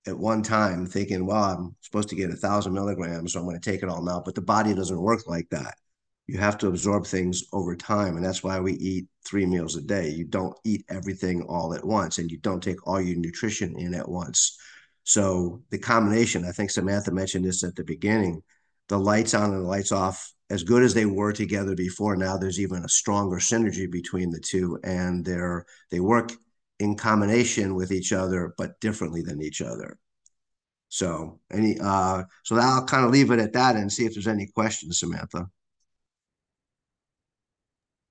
at 0.06 0.16
one 0.16 0.42
time 0.42 0.86
thinking, 0.86 1.26
well, 1.26 1.44
I'm 1.44 1.76
supposed 1.80 2.08
to 2.10 2.14
get 2.14 2.30
a 2.30 2.36
thousand 2.36 2.72
milligrams, 2.72 3.32
so 3.32 3.40
I'm 3.40 3.44
going 3.44 3.60
to 3.60 3.70
take 3.70 3.82
it 3.82 3.88
all 3.88 4.02
now. 4.02 4.22
But 4.24 4.36
the 4.36 4.40
body 4.40 4.72
doesn't 4.72 5.00
work 5.00 5.26
like 5.26 5.48
that. 5.50 5.74
You 6.30 6.38
have 6.38 6.58
to 6.58 6.68
absorb 6.68 7.06
things 7.06 7.42
over 7.52 7.74
time. 7.74 8.16
And 8.16 8.24
that's 8.24 8.44
why 8.44 8.60
we 8.60 8.74
eat 8.74 9.08
three 9.26 9.46
meals 9.46 9.74
a 9.74 9.82
day. 9.82 10.10
You 10.10 10.24
don't 10.24 10.56
eat 10.64 10.84
everything 10.88 11.42
all 11.42 11.74
at 11.74 11.84
once 11.84 12.18
and 12.18 12.30
you 12.30 12.38
don't 12.38 12.62
take 12.62 12.86
all 12.86 13.00
your 13.00 13.16
nutrition 13.16 13.76
in 13.76 13.94
at 13.94 14.08
once. 14.08 14.56
So 15.02 15.60
the 15.70 15.78
combination, 15.78 16.44
I 16.44 16.52
think 16.52 16.70
Samantha 16.70 17.10
mentioned 17.10 17.44
this 17.44 17.64
at 17.64 17.74
the 17.74 17.82
beginning, 17.82 18.44
the 18.86 18.96
lights 18.96 19.34
on 19.34 19.52
and 19.52 19.64
the 19.64 19.68
lights 19.68 19.90
off, 19.90 20.32
as 20.50 20.62
good 20.62 20.84
as 20.84 20.94
they 20.94 21.04
were 21.04 21.32
together 21.32 21.74
before, 21.74 22.14
now 22.14 22.36
there's 22.36 22.60
even 22.60 22.84
a 22.84 22.88
stronger 22.88 23.38
synergy 23.38 23.90
between 23.90 24.30
the 24.30 24.38
two. 24.38 24.78
And 24.84 25.24
they're 25.24 25.66
they 25.90 25.98
work 25.98 26.30
in 26.78 26.94
combination 26.94 27.74
with 27.74 27.90
each 27.90 28.12
other, 28.12 28.54
but 28.56 28.78
differently 28.78 29.22
than 29.22 29.42
each 29.42 29.62
other. 29.62 29.98
So 30.90 31.40
any 31.50 31.76
uh 31.80 32.22
so 32.44 32.54
I'll 32.56 32.84
kind 32.84 33.04
of 33.04 33.10
leave 33.10 33.32
it 33.32 33.40
at 33.40 33.54
that 33.54 33.74
and 33.74 33.92
see 33.92 34.06
if 34.06 34.14
there's 34.14 34.28
any 34.28 34.46
questions, 34.46 35.00
Samantha. 35.00 35.50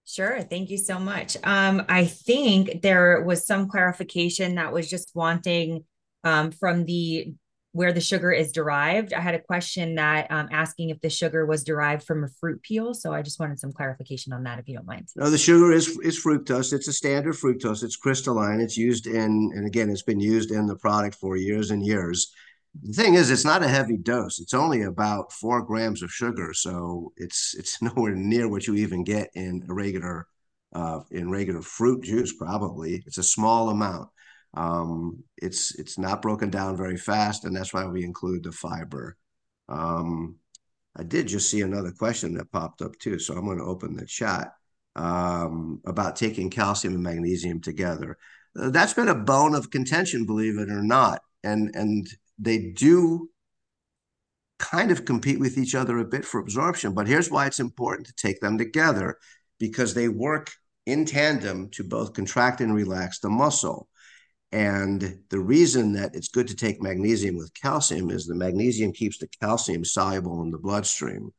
Sure. 0.10 0.42
Thank 0.42 0.72
you 0.72 0.78
so 0.80 0.98
much. 0.98 1.38
Um, 1.44 1.84
I 1.88 2.06
think 2.06 2.82
there 2.82 3.22
was 3.22 3.46
some 3.46 3.68
clarification 3.70 4.56
that 4.56 4.74
was 4.74 4.90
just 4.90 5.12
wanting 5.14 5.86
um, 6.24 6.50
from 6.50 6.86
the 6.86 7.34
where 7.74 7.94
the 7.94 8.02
sugar 8.02 8.32
is 8.32 8.52
derived. 8.52 9.14
I 9.14 9.20
had 9.20 9.36
a 9.36 9.40
question 9.40 9.94
that 9.96 10.32
um, 10.32 10.50
asking 10.52 10.90
if 10.90 11.00
the 11.02 11.10
sugar 11.12 11.46
was 11.46 11.64
derived 11.64 12.02
from 12.02 12.24
a 12.24 12.28
fruit 12.40 12.64
peel. 12.64 12.96
So 12.96 13.14
I 13.14 13.22
just 13.22 13.40
wanted 13.40 13.60
some 13.60 13.72
clarification 13.72 14.34
on 14.34 14.42
that, 14.46 14.58
if 14.58 14.68
you 14.68 14.76
don't 14.76 14.88
mind. 14.88 15.08
No, 15.16 15.30
the 15.30 15.38
sugar 15.38 15.72
is 15.72 15.90
is 16.00 16.20
fructose. 16.20 16.74
It's 16.74 16.88
a 16.88 16.94
standard 16.94 17.36
fructose. 17.36 17.84
It's 17.84 17.96
crystalline. 17.96 18.62
It's 18.62 18.78
used 18.78 19.06
in, 19.06 19.52
and 19.56 19.68
again, 19.68 19.92
it's 19.92 20.02
been 20.02 20.20
used 20.20 20.50
in 20.50 20.66
the 20.66 20.76
product 20.76 21.18
for 21.18 21.38
years 21.38 21.70
and 21.70 21.86
years. 21.86 22.34
The 22.82 22.94
thing 22.94 23.16
is, 23.16 23.30
it's 23.30 23.46
not 23.46 23.64
a 23.64 23.68
heavy 23.68 23.98
dose. 23.98 24.40
It's 24.40 24.54
only 24.54 24.84
about 24.84 25.34
four 25.34 25.62
grams 25.62 26.02
of 26.02 26.12
sugar, 26.12 26.54
so 26.54 27.12
it's 27.18 27.56
it's 27.58 27.82
nowhere 27.82 28.16
near 28.16 28.48
what 28.48 28.68
you 28.68 28.76
even 28.76 29.04
get 29.04 29.30
in 29.36 29.66
a 29.70 29.74
regular 29.74 30.28
uh, 30.74 31.02
in 31.12 31.30
regular 31.30 31.62
fruit 31.62 32.04
juice. 32.04 32.34
Probably, 32.34 33.04
it's 33.06 33.18
a 33.18 33.24
small 33.24 33.70
amount. 33.70 34.10
Um, 34.54 35.24
it's 35.38 35.76
it's 35.76 35.98
not 35.98 36.22
broken 36.22 36.50
down 36.50 36.78
very 36.78 36.98
fast, 36.98 37.46
and 37.46 37.56
that's 37.56 37.74
why 37.74 37.86
we 37.86 38.04
include 38.04 38.44
the 38.44 38.52
fiber. 38.52 39.18
Um, 39.68 40.38
I 40.96 41.04
did 41.04 41.28
just 41.28 41.50
see 41.50 41.62
another 41.62 41.92
question 41.92 42.34
that 42.36 42.52
popped 42.52 42.82
up 42.82 42.98
too, 43.00 43.20
so 43.20 43.36
I'm 43.36 43.46
going 43.46 43.58
to 43.60 43.64
open 43.64 43.96
the 43.96 44.06
chat 44.06 44.54
um, 44.96 45.82
about 45.86 46.16
taking 46.16 46.50
calcium 46.50 46.96
and 46.96 47.04
magnesium 47.04 47.62
together. 47.62 48.18
Uh, 48.60 48.70
that's 48.70 48.94
been 48.94 49.10
a 49.10 49.16
bone 49.16 49.56
of 49.56 49.70
contention, 49.70 50.26
believe 50.26 50.58
it 50.58 50.70
or 50.70 50.82
not, 50.84 51.22
and 51.44 51.76
and 51.76 52.08
they 52.40 52.72
do 52.72 53.30
kind 54.60 54.92
of 54.92 55.06
compete 55.06 55.40
with 55.40 55.58
each 55.58 55.74
other 55.74 55.98
a 55.98 56.06
bit 56.06 56.26
for 56.26 56.40
absorption. 56.40 56.94
But 56.94 57.08
here's 57.08 57.32
why 57.32 57.48
it's 57.48 57.60
important 57.60 58.08
to 58.08 58.14
take 58.14 58.40
them 58.42 58.58
together 58.58 59.18
because 59.58 59.94
they 59.94 60.08
work 60.10 60.52
in 60.86 61.06
tandem 61.06 61.70
to 61.72 61.84
both 61.84 62.14
contract 62.14 62.62
and 62.62 62.74
relax 62.74 63.20
the 63.20 63.30
muscle. 63.30 63.88
And 64.52 65.20
the 65.30 65.40
reason 65.40 65.94
that 65.94 66.16
it's 66.16 66.30
good 66.30 66.48
to 66.48 66.56
take 66.56 66.82
magnesium 66.82 67.38
with 67.38 67.54
calcium 67.54 68.10
is 68.10 68.26
the 68.26 68.36
magnesium 68.36 68.92
keeps 68.92 69.20
the 69.20 69.28
calcium 69.42 69.86
soluble 69.86 70.42
in 70.42 70.50
the 70.50 70.58
bloodstream. 70.58 71.32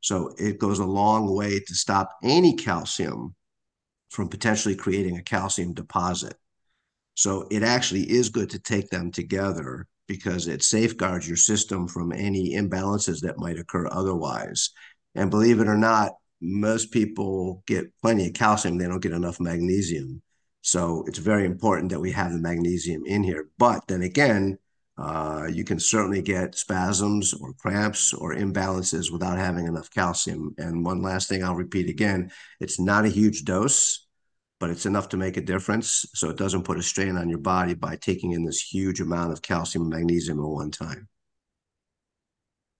So 0.00 0.34
it 0.38 0.58
goes 0.58 0.78
a 0.78 0.86
long 0.86 1.34
way 1.34 1.60
to 1.60 1.74
stop 1.74 2.10
any 2.22 2.56
calcium 2.56 3.34
from 4.10 4.28
potentially 4.28 4.76
creating 4.76 5.16
a 5.18 5.22
calcium 5.22 5.74
deposit. 5.74 6.36
So 7.14 7.46
it 7.50 7.62
actually 7.62 8.10
is 8.10 8.28
good 8.30 8.50
to 8.50 8.58
take 8.58 8.88
them 8.90 9.12
together 9.12 9.86
because 10.06 10.48
it 10.48 10.62
safeguards 10.62 11.26
your 11.26 11.36
system 11.36 11.88
from 11.88 12.12
any 12.12 12.54
imbalances 12.54 13.20
that 13.20 13.38
might 13.38 13.58
occur 13.58 13.88
otherwise. 13.90 14.70
And 15.14 15.30
believe 15.30 15.60
it 15.60 15.68
or 15.68 15.76
not, 15.76 16.12
most 16.40 16.92
people 16.92 17.62
get 17.66 17.92
plenty 18.02 18.26
of 18.26 18.34
calcium, 18.34 18.76
they 18.76 18.86
don't 18.86 19.02
get 19.02 19.12
enough 19.12 19.40
magnesium. 19.40 20.22
So 20.62 21.04
it's 21.06 21.18
very 21.18 21.44
important 21.44 21.90
that 21.90 22.00
we 22.00 22.12
have 22.12 22.32
the 22.32 22.38
magnesium 22.38 23.04
in 23.06 23.22
here. 23.22 23.48
But 23.58 23.86
then 23.86 24.02
again, 24.02 24.58
uh, 24.96 25.48
you 25.52 25.64
can 25.64 25.80
certainly 25.80 26.22
get 26.22 26.54
spasms 26.54 27.34
or 27.34 27.52
cramps 27.54 28.12
or 28.12 28.34
imbalances 28.34 29.10
without 29.10 29.38
having 29.38 29.66
enough 29.66 29.90
calcium. 29.90 30.54
And 30.56 30.84
one 30.84 31.02
last 31.02 31.28
thing 31.28 31.42
I'll 31.42 31.56
repeat 31.56 31.90
again 31.90 32.30
it's 32.60 32.78
not 32.78 33.04
a 33.04 33.08
huge 33.08 33.44
dose, 33.44 34.03
but 34.60 34.70
it's 34.70 34.86
enough 34.86 35.08
to 35.10 35.16
make 35.16 35.36
a 35.36 35.40
difference. 35.40 36.06
So 36.14 36.30
it 36.30 36.36
doesn't 36.36 36.64
put 36.64 36.78
a 36.78 36.82
strain 36.82 37.16
on 37.16 37.28
your 37.28 37.38
body 37.38 37.74
by 37.74 37.96
taking 37.96 38.32
in 38.32 38.44
this 38.44 38.60
huge 38.60 39.00
amount 39.00 39.32
of 39.32 39.42
calcium 39.42 39.82
and 39.82 39.90
magnesium 39.90 40.38
at 40.38 40.46
one 40.46 40.70
time. 40.70 41.08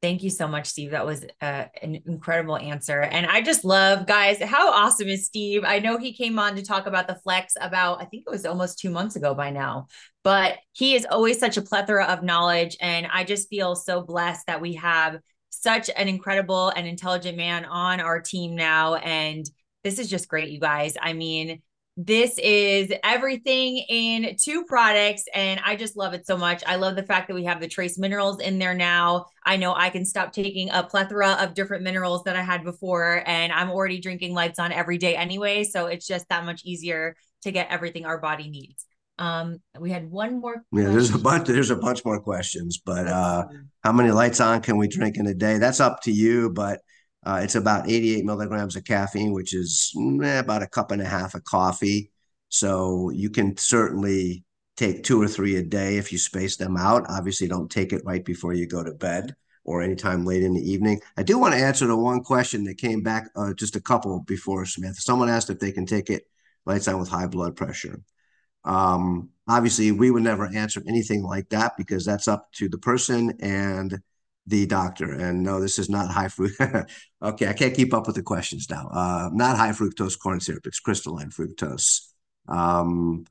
Thank 0.04 0.22
you 0.22 0.28
so 0.28 0.46
much, 0.46 0.66
Steve. 0.66 0.90
That 0.90 1.06
was 1.06 1.24
uh, 1.40 1.64
an 1.80 2.02
incredible 2.04 2.58
answer. 2.58 3.00
And 3.00 3.24
I 3.24 3.40
just 3.40 3.64
love, 3.64 4.06
guys, 4.06 4.38
how 4.42 4.70
awesome 4.70 5.08
is 5.08 5.24
Steve? 5.24 5.62
I 5.64 5.78
know 5.78 5.96
he 5.96 6.12
came 6.12 6.38
on 6.38 6.56
to 6.56 6.62
talk 6.62 6.86
about 6.86 7.08
the 7.08 7.14
flex 7.14 7.54
about, 7.58 8.02
I 8.02 8.04
think 8.04 8.24
it 8.26 8.30
was 8.30 8.44
almost 8.44 8.78
two 8.78 8.90
months 8.90 9.16
ago 9.16 9.34
by 9.34 9.48
now, 9.48 9.86
but 10.22 10.58
he 10.72 10.94
is 10.94 11.06
always 11.10 11.38
such 11.38 11.56
a 11.56 11.62
plethora 11.62 12.04
of 12.04 12.22
knowledge. 12.22 12.76
And 12.82 13.08
I 13.10 13.24
just 13.24 13.48
feel 13.48 13.74
so 13.74 14.02
blessed 14.02 14.46
that 14.46 14.60
we 14.60 14.74
have 14.74 15.20
such 15.48 15.88
an 15.96 16.06
incredible 16.06 16.68
and 16.68 16.86
intelligent 16.86 17.38
man 17.38 17.64
on 17.64 18.00
our 18.00 18.20
team 18.20 18.54
now. 18.54 18.96
And 18.96 19.46
this 19.84 19.98
is 19.98 20.08
just 20.08 20.28
great, 20.28 20.50
you 20.50 20.58
guys. 20.58 20.94
I 21.00 21.12
mean, 21.12 21.62
this 21.96 22.36
is 22.38 22.90
everything 23.04 23.78
in 23.88 24.34
two 24.36 24.64
products, 24.64 25.24
and 25.32 25.60
I 25.64 25.76
just 25.76 25.96
love 25.96 26.12
it 26.12 26.26
so 26.26 26.36
much. 26.36 26.64
I 26.66 26.74
love 26.74 26.96
the 26.96 27.04
fact 27.04 27.28
that 27.28 27.34
we 27.34 27.44
have 27.44 27.60
the 27.60 27.68
trace 27.68 27.96
minerals 27.98 28.40
in 28.40 28.58
there 28.58 28.74
now. 28.74 29.26
I 29.46 29.56
know 29.56 29.74
I 29.76 29.90
can 29.90 30.04
stop 30.04 30.32
taking 30.32 30.70
a 30.70 30.82
plethora 30.82 31.36
of 31.40 31.54
different 31.54 31.84
minerals 31.84 32.24
that 32.24 32.34
I 32.34 32.42
had 32.42 32.64
before, 32.64 33.22
and 33.26 33.52
I'm 33.52 33.70
already 33.70 34.00
drinking 34.00 34.34
lights 34.34 34.58
on 34.58 34.72
every 34.72 34.98
day 34.98 35.14
anyway. 35.14 35.62
So 35.62 35.86
it's 35.86 36.06
just 36.06 36.28
that 36.30 36.44
much 36.44 36.62
easier 36.64 37.14
to 37.42 37.52
get 37.52 37.68
everything 37.70 38.06
our 38.06 38.18
body 38.18 38.48
needs. 38.48 38.86
Um, 39.16 39.58
we 39.78 39.92
had 39.92 40.10
one 40.10 40.40
more. 40.40 40.64
Question. 40.72 40.88
Yeah, 40.88 40.90
there's 40.90 41.14
a 41.14 41.18
bunch. 41.18 41.46
There's 41.46 41.70
a 41.70 41.76
bunch 41.76 42.04
more 42.04 42.20
questions, 42.20 42.80
but 42.84 43.06
uh, 43.06 43.44
how 43.84 43.92
many 43.92 44.10
lights 44.10 44.40
on 44.40 44.62
can 44.62 44.78
we 44.78 44.88
drink 44.88 45.16
in 45.16 45.28
a 45.28 45.34
day? 45.34 45.58
That's 45.58 45.78
up 45.78 46.00
to 46.02 46.10
you, 46.10 46.50
but 46.50 46.80
uh, 47.24 47.40
it's 47.42 47.54
about 47.54 47.88
88 47.88 48.24
milligrams 48.24 48.76
of 48.76 48.84
caffeine, 48.84 49.32
which 49.32 49.54
is 49.54 49.92
eh, 50.22 50.38
about 50.38 50.62
a 50.62 50.66
cup 50.66 50.90
and 50.90 51.00
a 51.00 51.06
half 51.06 51.34
of 51.34 51.44
coffee. 51.44 52.10
So 52.48 53.10
you 53.10 53.30
can 53.30 53.56
certainly 53.56 54.44
take 54.76 55.04
two 55.04 55.20
or 55.20 55.28
three 55.28 55.56
a 55.56 55.62
day 55.62 55.96
if 55.96 56.12
you 56.12 56.18
space 56.18 56.56
them 56.56 56.76
out. 56.76 57.06
Obviously, 57.08 57.48
don't 57.48 57.70
take 57.70 57.92
it 57.92 58.02
right 58.04 58.24
before 58.24 58.52
you 58.52 58.66
go 58.66 58.82
to 58.82 58.92
bed 58.92 59.34
or 59.64 59.82
anytime 59.82 60.26
late 60.26 60.42
in 60.42 60.54
the 60.54 60.70
evening. 60.70 61.00
I 61.16 61.22
do 61.22 61.38
want 61.38 61.54
to 61.54 61.60
answer 61.60 61.86
the 61.86 61.96
one 61.96 62.22
question 62.22 62.64
that 62.64 62.76
came 62.76 63.02
back 63.02 63.30
uh, 63.34 63.54
just 63.54 63.76
a 63.76 63.80
couple 63.80 64.20
before 64.20 64.66
Smith. 64.66 64.96
Someone 64.98 65.30
asked 65.30 65.48
if 65.48 65.58
they 65.58 65.72
can 65.72 65.86
take 65.86 66.10
it 66.10 66.24
lights 66.66 66.88
on 66.88 66.98
with 66.98 67.08
high 67.08 67.26
blood 67.26 67.56
pressure. 67.56 68.00
Um, 68.64 69.30
obviously, 69.48 69.92
we 69.92 70.10
would 70.10 70.22
never 70.22 70.46
answer 70.46 70.82
anything 70.86 71.22
like 71.22 71.48
that 71.50 71.76
because 71.76 72.04
that's 72.04 72.28
up 72.28 72.52
to 72.52 72.68
the 72.68 72.78
person 72.78 73.34
and 73.40 74.00
the 74.46 74.66
doctor. 74.66 75.12
And 75.12 75.42
no, 75.42 75.60
this 75.60 75.78
is 75.78 75.88
not 75.88 76.10
high 76.10 76.26
fructose. 76.26 76.88
okay, 77.22 77.48
I 77.48 77.52
can't 77.52 77.74
keep 77.74 77.94
up 77.94 78.06
with 78.06 78.16
the 78.16 78.22
questions 78.22 78.68
now. 78.70 78.88
Uh, 78.92 79.30
not 79.32 79.56
high 79.56 79.70
fructose 79.70 80.18
corn 80.18 80.40
syrup. 80.40 80.66
It's 80.66 80.80
crystalline 80.80 81.30
fructose. 81.30 82.00
Um, 82.48 83.24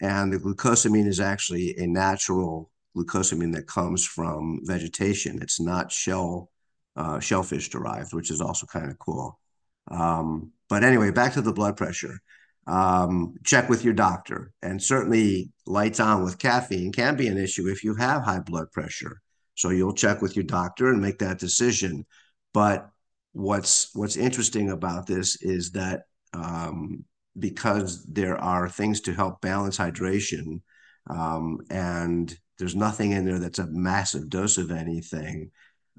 and 0.00 0.32
the 0.32 0.38
glucosamine 0.38 1.06
is 1.06 1.20
actually 1.20 1.76
a 1.78 1.86
natural 1.86 2.70
glucosamine 2.96 3.54
that 3.54 3.66
comes 3.66 4.06
from 4.06 4.60
vegetation. 4.64 5.40
It's 5.42 5.60
not 5.60 5.92
shell 5.92 6.50
uh, 6.96 7.20
shellfish 7.20 7.68
derived, 7.68 8.12
which 8.12 8.30
is 8.30 8.40
also 8.40 8.66
kind 8.66 8.90
of 8.90 8.98
cool. 8.98 9.38
Um, 9.88 10.52
but 10.68 10.82
anyway, 10.82 11.10
back 11.10 11.34
to 11.34 11.40
the 11.40 11.52
blood 11.52 11.76
pressure. 11.76 12.20
Um, 12.66 13.34
check 13.44 13.68
with 13.70 13.84
your 13.84 13.94
doctor, 13.94 14.52
and 14.60 14.82
certainly 14.82 15.50
lights 15.64 16.00
on 16.00 16.22
with 16.22 16.38
caffeine 16.38 16.92
can 16.92 17.16
be 17.16 17.28
an 17.28 17.38
issue 17.38 17.66
if 17.68 17.82
you 17.82 17.94
have 17.94 18.22
high 18.22 18.40
blood 18.40 18.70
pressure. 18.72 19.22
So 19.58 19.70
you'll 19.70 19.92
check 19.92 20.22
with 20.22 20.36
your 20.36 20.44
doctor 20.44 20.88
and 20.88 21.02
make 21.02 21.18
that 21.18 21.40
decision. 21.40 22.06
But 22.54 22.88
what's 23.32 23.92
what's 23.92 24.16
interesting 24.16 24.70
about 24.70 25.08
this 25.08 25.42
is 25.42 25.72
that 25.72 26.02
um, 26.32 27.04
because 27.36 28.04
there 28.04 28.38
are 28.38 28.68
things 28.68 29.00
to 29.02 29.12
help 29.12 29.40
balance 29.40 29.76
hydration, 29.76 30.60
um, 31.10 31.58
and 31.70 32.38
there's 32.58 32.76
nothing 32.76 33.10
in 33.10 33.24
there 33.24 33.40
that's 33.40 33.58
a 33.58 33.66
massive 33.66 34.30
dose 34.30 34.58
of 34.58 34.70
anything. 34.70 35.50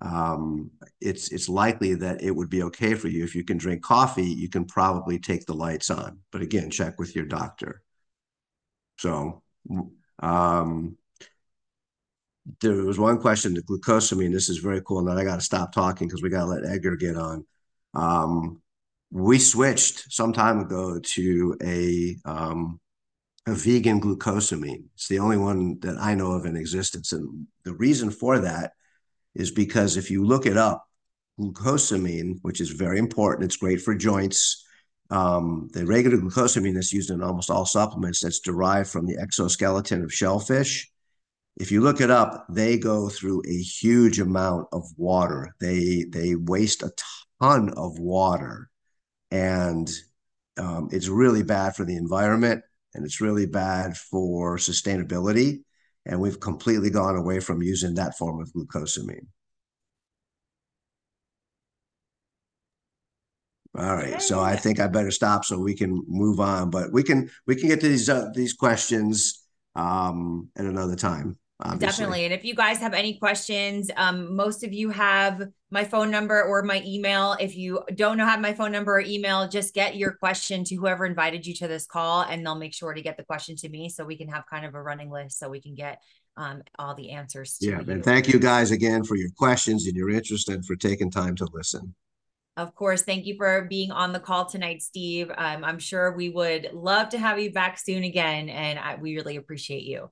Um, 0.01 0.71
it's 1.01 1.29
it's 1.33 1.49
likely 1.49 1.95
that 1.95 2.23
it 2.23 2.31
would 2.31 2.49
be 2.49 2.63
okay 2.63 2.95
for 2.95 3.09
you 3.09 3.25
if 3.25 3.35
you 3.35 3.43
can 3.43 3.57
drink 3.57 3.83
coffee. 3.83 4.23
You 4.23 4.47
can 4.47 4.63
probably 4.63 5.19
take 5.19 5.45
the 5.45 5.53
lights 5.53 5.89
on, 5.89 6.19
but 6.31 6.41
again, 6.41 6.69
check 6.69 6.97
with 6.97 7.13
your 7.13 7.25
doctor. 7.25 7.81
So, 8.99 9.43
um, 10.19 10.95
there 12.61 12.73
was 12.83 12.99
one 12.99 13.19
question, 13.19 13.53
the 13.53 13.61
glucosamine. 13.61 14.31
This 14.31 14.49
is 14.49 14.57
very 14.57 14.81
cool. 14.81 15.07
And 15.07 15.19
I 15.19 15.23
got 15.23 15.35
to 15.35 15.41
stop 15.41 15.73
talking 15.73 16.07
because 16.07 16.21
we 16.21 16.29
got 16.29 16.45
to 16.45 16.51
let 16.51 16.65
Edgar 16.65 16.95
get 16.95 17.15
on. 17.15 17.45
Um, 17.93 18.61
we 19.11 19.39
switched 19.39 20.11
some 20.11 20.33
time 20.33 20.59
ago 20.59 20.99
to 20.99 21.57
a 21.63 22.15
um, 22.25 22.79
a 23.47 23.53
vegan 23.53 23.99
glucosamine. 23.99 24.83
It's 24.93 25.07
the 25.07 25.19
only 25.19 25.37
one 25.37 25.79
that 25.79 25.97
I 25.99 26.13
know 26.13 26.31
of 26.31 26.45
in 26.45 26.55
existence, 26.55 27.11
and 27.11 27.47
the 27.63 27.73
reason 27.73 28.11
for 28.11 28.39
that 28.39 28.73
is 29.33 29.51
because 29.51 29.97
if 29.97 30.11
you 30.11 30.25
look 30.25 30.45
it 30.45 30.57
up, 30.57 30.85
glucosamine, 31.39 32.39
which 32.41 32.61
is 32.61 32.69
very 32.69 32.99
important, 32.99 33.45
it's 33.45 33.57
great 33.57 33.81
for 33.81 33.95
joints. 33.95 34.65
Um, 35.09 35.69
the 35.73 35.87
regular 35.87 36.17
glucosamine 36.17 36.75
that's 36.75 36.93
used 36.93 37.09
in 37.09 37.23
almost 37.23 37.49
all 37.49 37.65
supplements 37.65 38.21
that's 38.21 38.39
derived 38.39 38.89
from 38.89 39.07
the 39.07 39.17
exoskeleton 39.17 40.03
of 40.03 40.13
shellfish 40.13 40.88
if 41.59 41.71
you 41.71 41.81
look 41.81 42.01
it 42.01 42.09
up, 42.09 42.45
they 42.49 42.77
go 42.77 43.09
through 43.09 43.43
a 43.47 43.57
huge 43.57 44.19
amount 44.19 44.67
of 44.71 44.83
water. 44.97 45.53
They 45.59 46.05
they 46.09 46.35
waste 46.35 46.83
a 46.83 46.91
ton 47.41 47.69
of 47.77 47.99
water, 47.99 48.69
and 49.31 49.89
um, 50.57 50.89
it's 50.91 51.07
really 51.07 51.43
bad 51.43 51.75
for 51.75 51.85
the 51.85 51.95
environment 51.95 52.63
and 52.93 53.05
it's 53.05 53.21
really 53.21 53.45
bad 53.45 53.97
for 53.97 54.57
sustainability. 54.57 55.61
And 56.05 56.19
we've 56.19 56.39
completely 56.39 56.89
gone 56.89 57.15
away 57.15 57.39
from 57.39 57.61
using 57.61 57.95
that 57.95 58.17
form 58.17 58.41
of 58.41 58.51
glucosamine. 58.53 59.27
All 63.77 63.95
right, 63.95 64.19
so 64.21 64.39
I 64.39 64.55
think 64.55 64.79
I 64.79 64.87
better 64.87 65.11
stop 65.11 65.45
so 65.45 65.59
we 65.59 65.75
can 65.75 66.03
move 66.07 66.39
on, 66.39 66.71
but 66.71 66.91
we 66.91 67.03
can 67.03 67.29
we 67.45 67.55
can 67.55 67.69
get 67.69 67.79
to 67.81 67.87
these 67.87 68.09
uh, 68.09 68.29
these 68.33 68.53
questions 68.53 69.45
um, 69.75 70.49
at 70.57 70.65
another 70.65 70.95
time. 70.95 71.37
Obviously. 71.61 71.87
Definitely. 71.87 72.25
And 72.25 72.33
if 72.33 72.45
you 72.45 72.55
guys 72.55 72.77
have 72.77 72.93
any 72.93 73.17
questions, 73.17 73.91
um, 73.97 74.33
most 74.33 74.63
of 74.63 74.71
you 74.71 74.91
have 74.91 75.43
my 75.71 75.83
phone 75.83 76.09
number 76.09 76.41
or 76.41 76.63
my 76.63 76.81
email. 76.85 77.35
If 77.37 77.57
you 77.57 77.81
don't 77.95 78.17
know 78.17 78.25
have 78.25 78.39
my 78.39 78.53
phone 78.53 78.71
number 78.71 78.95
or 78.95 79.01
email, 79.01 79.45
just 79.47 79.73
get 79.73 79.97
your 79.97 80.13
question 80.13 80.63
to 80.65 80.75
whoever 80.75 81.05
invited 81.05 81.45
you 81.45 81.53
to 81.55 81.67
this 81.67 81.85
call, 81.85 82.21
and 82.21 82.45
they'll 82.45 82.55
make 82.55 82.73
sure 82.73 82.93
to 82.93 83.01
get 83.01 83.17
the 83.17 83.25
question 83.25 83.57
to 83.57 83.69
me 83.69 83.89
so 83.89 84.05
we 84.05 84.15
can 84.15 84.29
have 84.29 84.45
kind 84.49 84.65
of 84.65 84.73
a 84.73 84.81
running 84.81 85.11
list 85.11 85.37
so 85.37 85.49
we 85.49 85.59
can 85.61 85.75
get 85.75 86.01
um, 86.37 86.61
all 86.77 86.95
the 86.95 87.11
answers. 87.11 87.57
yeah, 87.59 87.81
you. 87.81 87.91
and 87.91 88.05
thank 88.05 88.29
you 88.29 88.39
guys 88.39 88.71
again 88.71 89.03
for 89.03 89.17
your 89.17 89.29
questions 89.37 89.85
and 89.85 89.97
your 89.97 90.09
interest 90.09 90.47
and 90.47 90.65
for 90.65 90.77
taking 90.77 91.11
time 91.11 91.35
to 91.35 91.47
listen. 91.51 91.93
Of 92.55 92.75
course. 92.75 93.03
Thank 93.03 93.25
you 93.25 93.35
for 93.37 93.67
being 93.69 93.91
on 93.91 94.11
the 94.11 94.19
call 94.19 94.45
tonight, 94.45 94.81
Steve. 94.81 95.31
Um, 95.37 95.63
I'm 95.63 95.79
sure 95.79 96.15
we 96.15 96.29
would 96.29 96.69
love 96.73 97.09
to 97.09 97.17
have 97.17 97.39
you 97.39 97.51
back 97.51 97.79
soon 97.79 98.03
again, 98.03 98.49
and 98.49 98.77
I, 98.77 98.95
we 98.95 99.15
really 99.15 99.37
appreciate 99.37 99.83
you. 99.83 100.09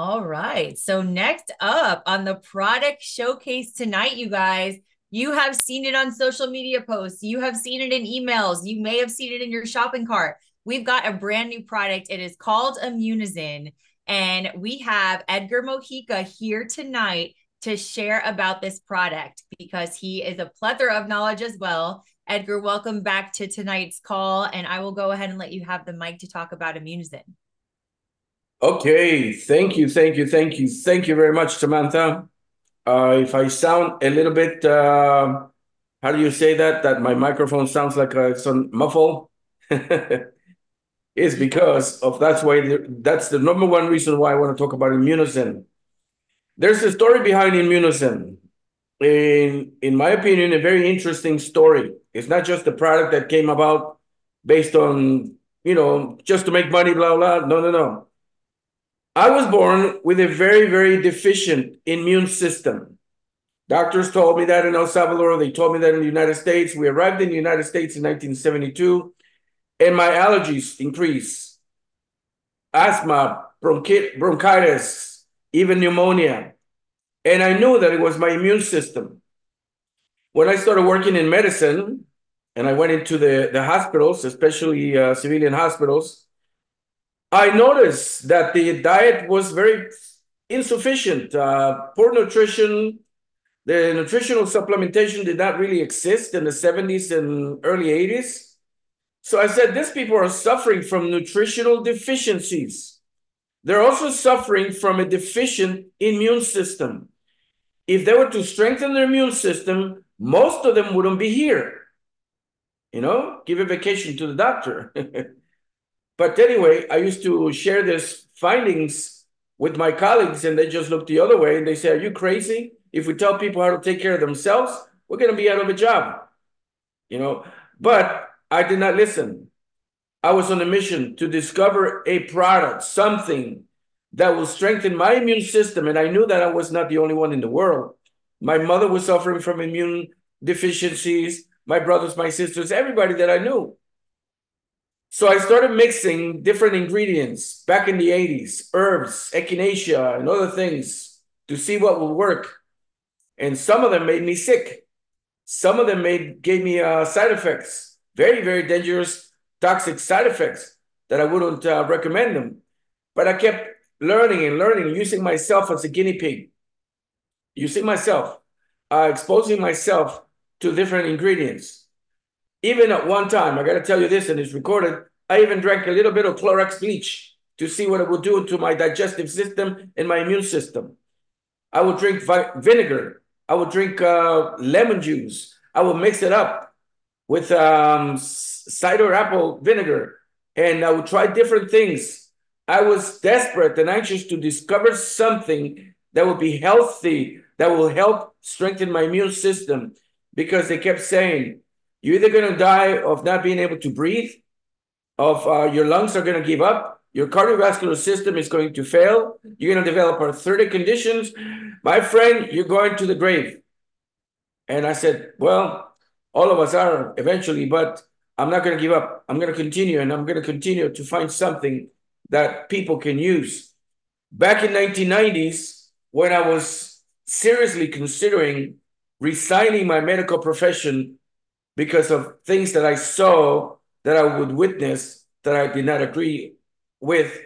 All 0.00 0.24
right. 0.24 0.78
So, 0.78 1.02
next 1.02 1.50
up 1.58 2.04
on 2.06 2.24
the 2.24 2.36
product 2.36 3.02
showcase 3.02 3.72
tonight, 3.72 4.16
you 4.16 4.30
guys, 4.30 4.76
you 5.10 5.32
have 5.32 5.56
seen 5.56 5.84
it 5.84 5.96
on 5.96 6.14
social 6.14 6.46
media 6.46 6.82
posts, 6.82 7.24
you 7.24 7.40
have 7.40 7.56
seen 7.56 7.80
it 7.80 7.92
in 7.92 8.04
emails, 8.04 8.60
you 8.62 8.80
may 8.80 8.98
have 8.98 9.10
seen 9.10 9.32
it 9.32 9.42
in 9.42 9.50
your 9.50 9.66
shopping 9.66 10.06
cart. 10.06 10.36
We've 10.64 10.84
got 10.84 11.04
a 11.04 11.12
brand 11.12 11.48
new 11.48 11.64
product. 11.64 12.06
It 12.10 12.20
is 12.20 12.36
called 12.36 12.78
Immunozen. 12.80 13.72
And 14.06 14.52
we 14.58 14.78
have 14.78 15.24
Edgar 15.26 15.64
Mojica 15.64 16.22
here 16.22 16.64
tonight 16.64 17.34
to 17.62 17.76
share 17.76 18.22
about 18.24 18.62
this 18.62 18.78
product 18.78 19.42
because 19.58 19.96
he 19.96 20.22
is 20.22 20.38
a 20.38 20.52
plethora 20.60 20.94
of 20.94 21.08
knowledge 21.08 21.42
as 21.42 21.56
well. 21.58 22.04
Edgar, 22.28 22.60
welcome 22.60 23.02
back 23.02 23.32
to 23.32 23.48
tonight's 23.48 23.98
call, 23.98 24.44
and 24.44 24.64
I 24.64 24.78
will 24.78 24.92
go 24.92 25.10
ahead 25.10 25.30
and 25.30 25.40
let 25.40 25.52
you 25.52 25.64
have 25.64 25.84
the 25.84 25.92
mic 25.92 26.20
to 26.20 26.28
talk 26.28 26.52
about 26.52 26.76
Immunozen. 26.76 27.24
Okay, 28.60 29.32
thank 29.32 29.76
you, 29.76 29.88
thank 29.88 30.16
you, 30.16 30.26
thank 30.26 30.58
you, 30.58 30.68
thank 30.68 31.06
you 31.06 31.14
very 31.14 31.32
much, 31.32 31.56
Samantha. 31.56 32.28
Uh, 32.86 33.18
if 33.22 33.34
I 33.34 33.48
sound 33.48 34.02
a 34.02 34.10
little 34.10 34.32
bit, 34.32 34.64
uh, 34.64 35.46
how 36.02 36.12
do 36.12 36.20
you 36.20 36.30
say 36.30 36.54
that? 36.56 36.82
That 36.84 37.02
my 37.02 37.14
microphone 37.14 37.66
sounds 37.68 37.96
like 37.96 38.14
a, 38.14 38.34
on 38.48 38.70
muffle. 38.72 39.30
is 41.16 41.34
because 41.36 42.00
of 42.00 42.20
that's 42.20 42.42
why 42.42 42.78
that's 42.88 43.28
the 43.28 43.38
number 43.38 43.66
one 43.66 43.88
reason 43.88 44.18
why 44.18 44.32
I 44.32 44.36
want 44.36 44.56
to 44.56 44.62
talk 44.62 44.72
about 44.72 44.92
Immunozen. 44.92 45.64
There's 46.56 46.82
a 46.82 46.92
story 46.92 47.22
behind 47.22 47.54
Immunozen. 47.54 48.38
In 49.00 49.74
in 49.82 49.96
my 49.96 50.10
opinion, 50.10 50.54
a 50.54 50.60
very 50.60 50.90
interesting 50.90 51.38
story. 51.40 51.94
It's 52.14 52.28
not 52.28 52.44
just 52.46 52.66
a 52.68 52.72
product 52.72 53.12
that 53.12 53.28
came 53.30 53.50
about 53.50 53.98
based 54.46 54.76
on 54.76 55.36
you 55.64 55.76
know 55.76 56.18
just 56.24 56.46
to 56.46 56.52
make 56.52 56.70
money, 56.70 56.94
blah 56.94 57.16
blah. 57.16 57.40
No, 57.46 57.60
no, 57.62 57.70
no. 57.72 58.07
I 59.18 59.30
was 59.30 59.48
born 59.48 59.98
with 60.04 60.20
a 60.20 60.28
very 60.28 60.70
very 60.70 61.02
deficient 61.02 61.78
immune 61.84 62.28
system. 62.28 62.98
Doctors 63.68 64.12
told 64.12 64.38
me 64.38 64.44
that 64.44 64.64
in 64.64 64.76
El 64.76 64.86
Salvador. 64.86 65.36
They 65.36 65.50
told 65.50 65.72
me 65.72 65.80
that 65.80 65.92
in 65.92 65.98
the 65.98 66.06
United 66.06 66.36
States. 66.36 66.76
We 66.76 66.86
arrived 66.86 67.20
in 67.20 67.30
the 67.30 67.34
United 67.34 67.64
States 67.64 67.96
in 67.96 68.04
1972 68.04 69.12
and 69.80 69.96
my 69.96 70.06
allergies 70.10 70.78
increase. 70.78 71.58
Asthma, 72.72 73.46
bronchi- 73.60 74.16
bronchitis, 74.20 75.26
even 75.52 75.80
pneumonia. 75.80 76.52
And 77.24 77.42
I 77.42 77.58
knew 77.58 77.80
that 77.80 77.92
it 77.92 77.98
was 77.98 78.18
my 78.18 78.30
immune 78.30 78.60
system. 78.60 79.20
When 80.32 80.48
I 80.48 80.54
started 80.54 80.86
working 80.86 81.16
in 81.16 81.28
medicine 81.28 82.04
and 82.54 82.68
I 82.68 82.74
went 82.74 82.92
into 82.92 83.18
the, 83.18 83.50
the 83.52 83.64
hospitals, 83.64 84.24
especially 84.24 84.96
uh, 84.96 85.16
civilian 85.16 85.54
hospitals, 85.54 86.27
I 87.30 87.50
noticed 87.50 88.28
that 88.28 88.54
the 88.54 88.80
diet 88.80 89.28
was 89.28 89.52
very 89.52 89.90
insufficient. 90.48 91.34
Uh, 91.34 91.88
poor 91.94 92.12
nutrition, 92.12 93.00
the 93.66 93.92
nutritional 93.94 94.44
supplementation 94.44 95.24
did 95.24 95.36
not 95.36 95.58
really 95.58 95.82
exist 95.82 96.34
in 96.34 96.44
the 96.44 96.50
70s 96.50 97.16
and 97.16 97.60
early 97.64 97.88
80s. 97.88 98.54
So 99.22 99.40
I 99.40 99.46
said, 99.46 99.74
these 99.74 99.90
people 99.90 100.16
are 100.16 100.30
suffering 100.30 100.82
from 100.82 101.10
nutritional 101.10 101.82
deficiencies. 101.82 102.98
They're 103.62 103.82
also 103.82 104.08
suffering 104.10 104.72
from 104.72 105.00
a 105.00 105.04
deficient 105.04 105.88
immune 106.00 106.40
system. 106.42 107.10
If 107.86 108.06
they 108.06 108.14
were 108.14 108.30
to 108.30 108.42
strengthen 108.42 108.94
their 108.94 109.04
immune 109.04 109.32
system, 109.32 110.04
most 110.18 110.64
of 110.64 110.74
them 110.74 110.94
wouldn't 110.94 111.18
be 111.18 111.34
here. 111.34 111.82
You 112.92 113.02
know, 113.02 113.42
give 113.44 113.60
a 113.60 113.66
vacation 113.66 114.16
to 114.16 114.26
the 114.28 114.34
doctor. 114.34 114.94
but 116.18 116.38
anyway, 116.38 116.86
I 116.90 116.96
used 116.96 117.22
to 117.22 117.50
share 117.52 117.82
these 117.82 118.26
findings 118.34 119.24
with 119.56 119.76
my 119.76 119.92
colleagues, 119.92 120.44
and 120.44 120.58
they 120.58 120.68
just 120.68 120.90
looked 120.90 121.06
the 121.06 121.20
other 121.20 121.38
way 121.38 121.56
and 121.56 121.66
they 121.66 121.74
say, 121.74 121.90
Are 121.90 122.02
you 122.02 122.10
crazy? 122.10 122.72
If 122.92 123.06
we 123.06 123.14
tell 123.14 123.38
people 123.38 123.62
how 123.62 123.76
to 123.76 123.80
take 123.80 124.02
care 124.02 124.14
of 124.14 124.20
themselves, 124.20 124.72
we're 125.08 125.18
going 125.18 125.30
to 125.30 125.36
be 125.36 125.48
out 125.48 125.62
of 125.62 125.68
a 125.68 125.74
job. 125.74 126.20
You 127.08 127.18
know, 127.18 127.46
but 127.80 128.28
I 128.50 128.64
did 128.64 128.78
not 128.78 128.96
listen. 128.96 129.50
I 130.22 130.32
was 130.32 130.50
on 130.50 130.60
a 130.60 130.66
mission 130.66 131.16
to 131.16 131.28
discover 131.28 132.02
a 132.06 132.20
product, 132.20 132.82
something 132.82 133.64
that 134.14 134.34
will 134.34 134.46
strengthen 134.46 134.96
my 134.96 135.14
immune 135.14 135.42
system. 135.42 135.86
And 135.86 135.98
I 135.98 136.08
knew 136.08 136.26
that 136.26 136.42
I 136.42 136.50
was 136.50 136.72
not 136.72 136.88
the 136.88 136.98
only 136.98 137.14
one 137.14 137.32
in 137.32 137.40
the 137.40 137.48
world. 137.48 137.94
My 138.40 138.58
mother 138.58 138.88
was 138.88 139.06
suffering 139.06 139.40
from 139.40 139.60
immune 139.60 140.08
deficiencies, 140.42 141.44
my 141.66 141.78
brothers, 141.78 142.16
my 142.16 142.30
sisters, 142.30 142.72
everybody 142.72 143.14
that 143.14 143.30
I 143.30 143.38
knew. 143.38 143.76
So 145.10 145.28
I 145.28 145.38
started 145.38 145.72
mixing 145.72 146.42
different 146.42 146.76
ingredients 146.76 147.64
back 147.64 147.88
in 147.88 147.98
the 147.98 148.10
80s, 148.10 148.68
herbs, 148.74 149.30
echinacea, 149.34 150.18
and 150.18 150.28
other 150.28 150.50
things 150.50 151.20
to 151.48 151.56
see 151.56 151.78
what 151.78 152.00
would 152.00 152.12
work. 152.12 152.56
And 153.38 153.56
some 153.56 153.84
of 153.84 153.90
them 153.90 154.06
made 154.06 154.22
me 154.22 154.34
sick. 154.34 154.86
Some 155.44 155.80
of 155.80 155.86
them 155.86 156.02
made 156.02 156.42
gave 156.42 156.62
me 156.62 156.80
uh, 156.80 157.04
side 157.04 157.32
effects 157.32 157.88
very, 158.18 158.42
very 158.42 158.66
dangerous, 158.66 159.30
toxic 159.60 160.00
side 160.00 160.26
effects 160.26 160.76
that 161.08 161.20
I 161.20 161.24
wouldn't 161.24 161.64
uh, 161.64 161.86
recommend 161.88 162.34
them. 162.34 162.62
But 163.14 163.28
I 163.28 163.34
kept 163.34 163.68
learning 164.00 164.44
and 164.44 164.58
learning, 164.58 164.94
using 164.96 165.22
myself 165.22 165.70
as 165.70 165.84
a 165.84 165.88
guinea 165.88 166.18
pig, 166.18 166.50
using 167.54 167.86
myself, 167.86 168.38
uh, 168.90 169.08
exposing 169.10 169.60
myself 169.60 170.20
to 170.60 170.74
different 170.74 171.06
ingredients. 171.08 171.86
Even 172.62 172.90
at 172.90 173.06
one 173.06 173.28
time, 173.28 173.58
I 173.58 173.62
got 173.62 173.74
to 173.74 173.82
tell 173.82 174.00
you 174.00 174.08
this, 174.08 174.28
and 174.28 174.40
it's 174.40 174.52
recorded, 174.52 175.04
I 175.28 175.42
even 175.42 175.60
drank 175.60 175.86
a 175.86 175.92
little 175.92 176.12
bit 176.12 176.26
of 176.26 176.36
Clorox 176.36 176.80
bleach 176.80 177.34
to 177.58 177.68
see 177.68 177.86
what 177.86 178.00
it 178.00 178.08
would 178.08 178.22
do 178.22 178.46
to 178.46 178.58
my 178.58 178.74
digestive 178.74 179.30
system 179.30 179.92
and 179.96 180.08
my 180.08 180.18
immune 180.18 180.42
system. 180.42 180.96
I 181.72 181.82
would 181.82 181.98
drink 181.98 182.22
vi- 182.22 182.50
vinegar. 182.56 183.22
I 183.48 183.54
would 183.54 183.70
drink 183.70 184.00
uh, 184.00 184.56
lemon 184.58 185.00
juice. 185.02 185.54
I 185.74 185.82
would 185.82 185.96
mix 185.96 186.22
it 186.22 186.32
up 186.32 186.74
with 187.28 187.52
um, 187.52 188.16
cider 188.16 189.12
apple 189.12 189.60
vinegar, 189.60 190.18
and 190.56 190.84
I 190.84 190.90
would 190.90 191.06
try 191.06 191.26
different 191.26 191.70
things. 191.70 192.30
I 192.66 192.82
was 192.82 193.20
desperate 193.20 193.78
and 193.78 193.88
anxious 193.88 194.26
to 194.26 194.36
discover 194.36 194.94
something 194.96 195.94
that 196.14 196.26
would 196.26 196.38
be 196.38 196.58
healthy, 196.58 197.40
that 197.58 197.70
will 197.70 197.88
help 197.88 198.34
strengthen 198.40 198.90
my 198.90 199.02
immune 199.02 199.32
system, 199.32 199.94
because 200.34 200.68
they 200.68 200.78
kept 200.78 201.00
saying, 201.00 201.60
you're 202.02 202.16
either 202.16 202.30
going 202.30 202.52
to 202.52 202.58
die 202.58 202.98
of 202.98 203.24
not 203.24 203.42
being 203.42 203.58
able 203.58 203.78
to 203.78 203.90
breathe, 203.90 204.30
of 205.18 205.46
uh, 205.46 205.64
your 205.72 205.86
lungs 205.86 206.16
are 206.16 206.22
going 206.22 206.40
to 206.40 206.46
give 206.46 206.60
up, 206.60 207.02
your 207.12 207.26
cardiovascular 207.26 207.96
system 207.96 208.36
is 208.36 208.48
going 208.48 208.72
to 208.74 208.84
fail, 208.84 209.38
you're 209.56 209.74
going 209.74 209.84
to 209.84 209.90
develop 209.90 210.20
arthritic 210.20 210.70
conditions. 210.70 211.32
My 211.82 212.00
friend, 212.00 212.48
you're 212.52 212.64
going 212.64 212.96
to 212.96 213.06
the 213.06 213.14
grave. 213.14 213.60
And 214.68 214.86
I 214.86 214.92
said, 214.92 215.32
well, 215.38 215.92
all 216.32 216.50
of 216.50 216.58
us 216.60 216.74
are 216.74 217.14
eventually, 217.16 217.66
but 217.66 218.02
I'm 218.36 218.50
not 218.50 218.62
going 218.62 218.76
to 218.76 218.80
give 218.80 218.92
up. 218.92 219.24
I'm 219.28 219.40
going 219.40 219.52
to 219.52 219.56
continue 219.56 220.00
and 220.00 220.12
I'm 220.12 220.24
going 220.24 220.36
to 220.36 220.42
continue 220.42 220.92
to 220.92 221.04
find 221.04 221.32
something 221.32 221.88
that 222.30 222.68
people 222.68 222.98
can 222.98 223.18
use. 223.18 223.72
Back 224.30 224.62
in 224.62 224.70
1990s, 224.70 225.88
when 226.10 226.32
I 226.32 226.46
was 226.48 227.02
seriously 227.24 227.88
considering 227.88 228.76
resigning 229.20 229.86
my 229.86 230.00
medical 230.00 230.38
profession 230.38 231.17
because 231.78 232.10
of 232.10 232.34
things 232.44 232.72
that 232.72 232.84
I 232.84 232.96
saw 232.96 233.76
that 234.02 234.16
I 234.16 234.36
would 234.36 234.50
witness 234.50 235.24
that 235.44 235.54
I 235.54 235.68
did 235.72 235.86
not 235.86 236.02
agree 236.02 236.54
with, 236.98 237.38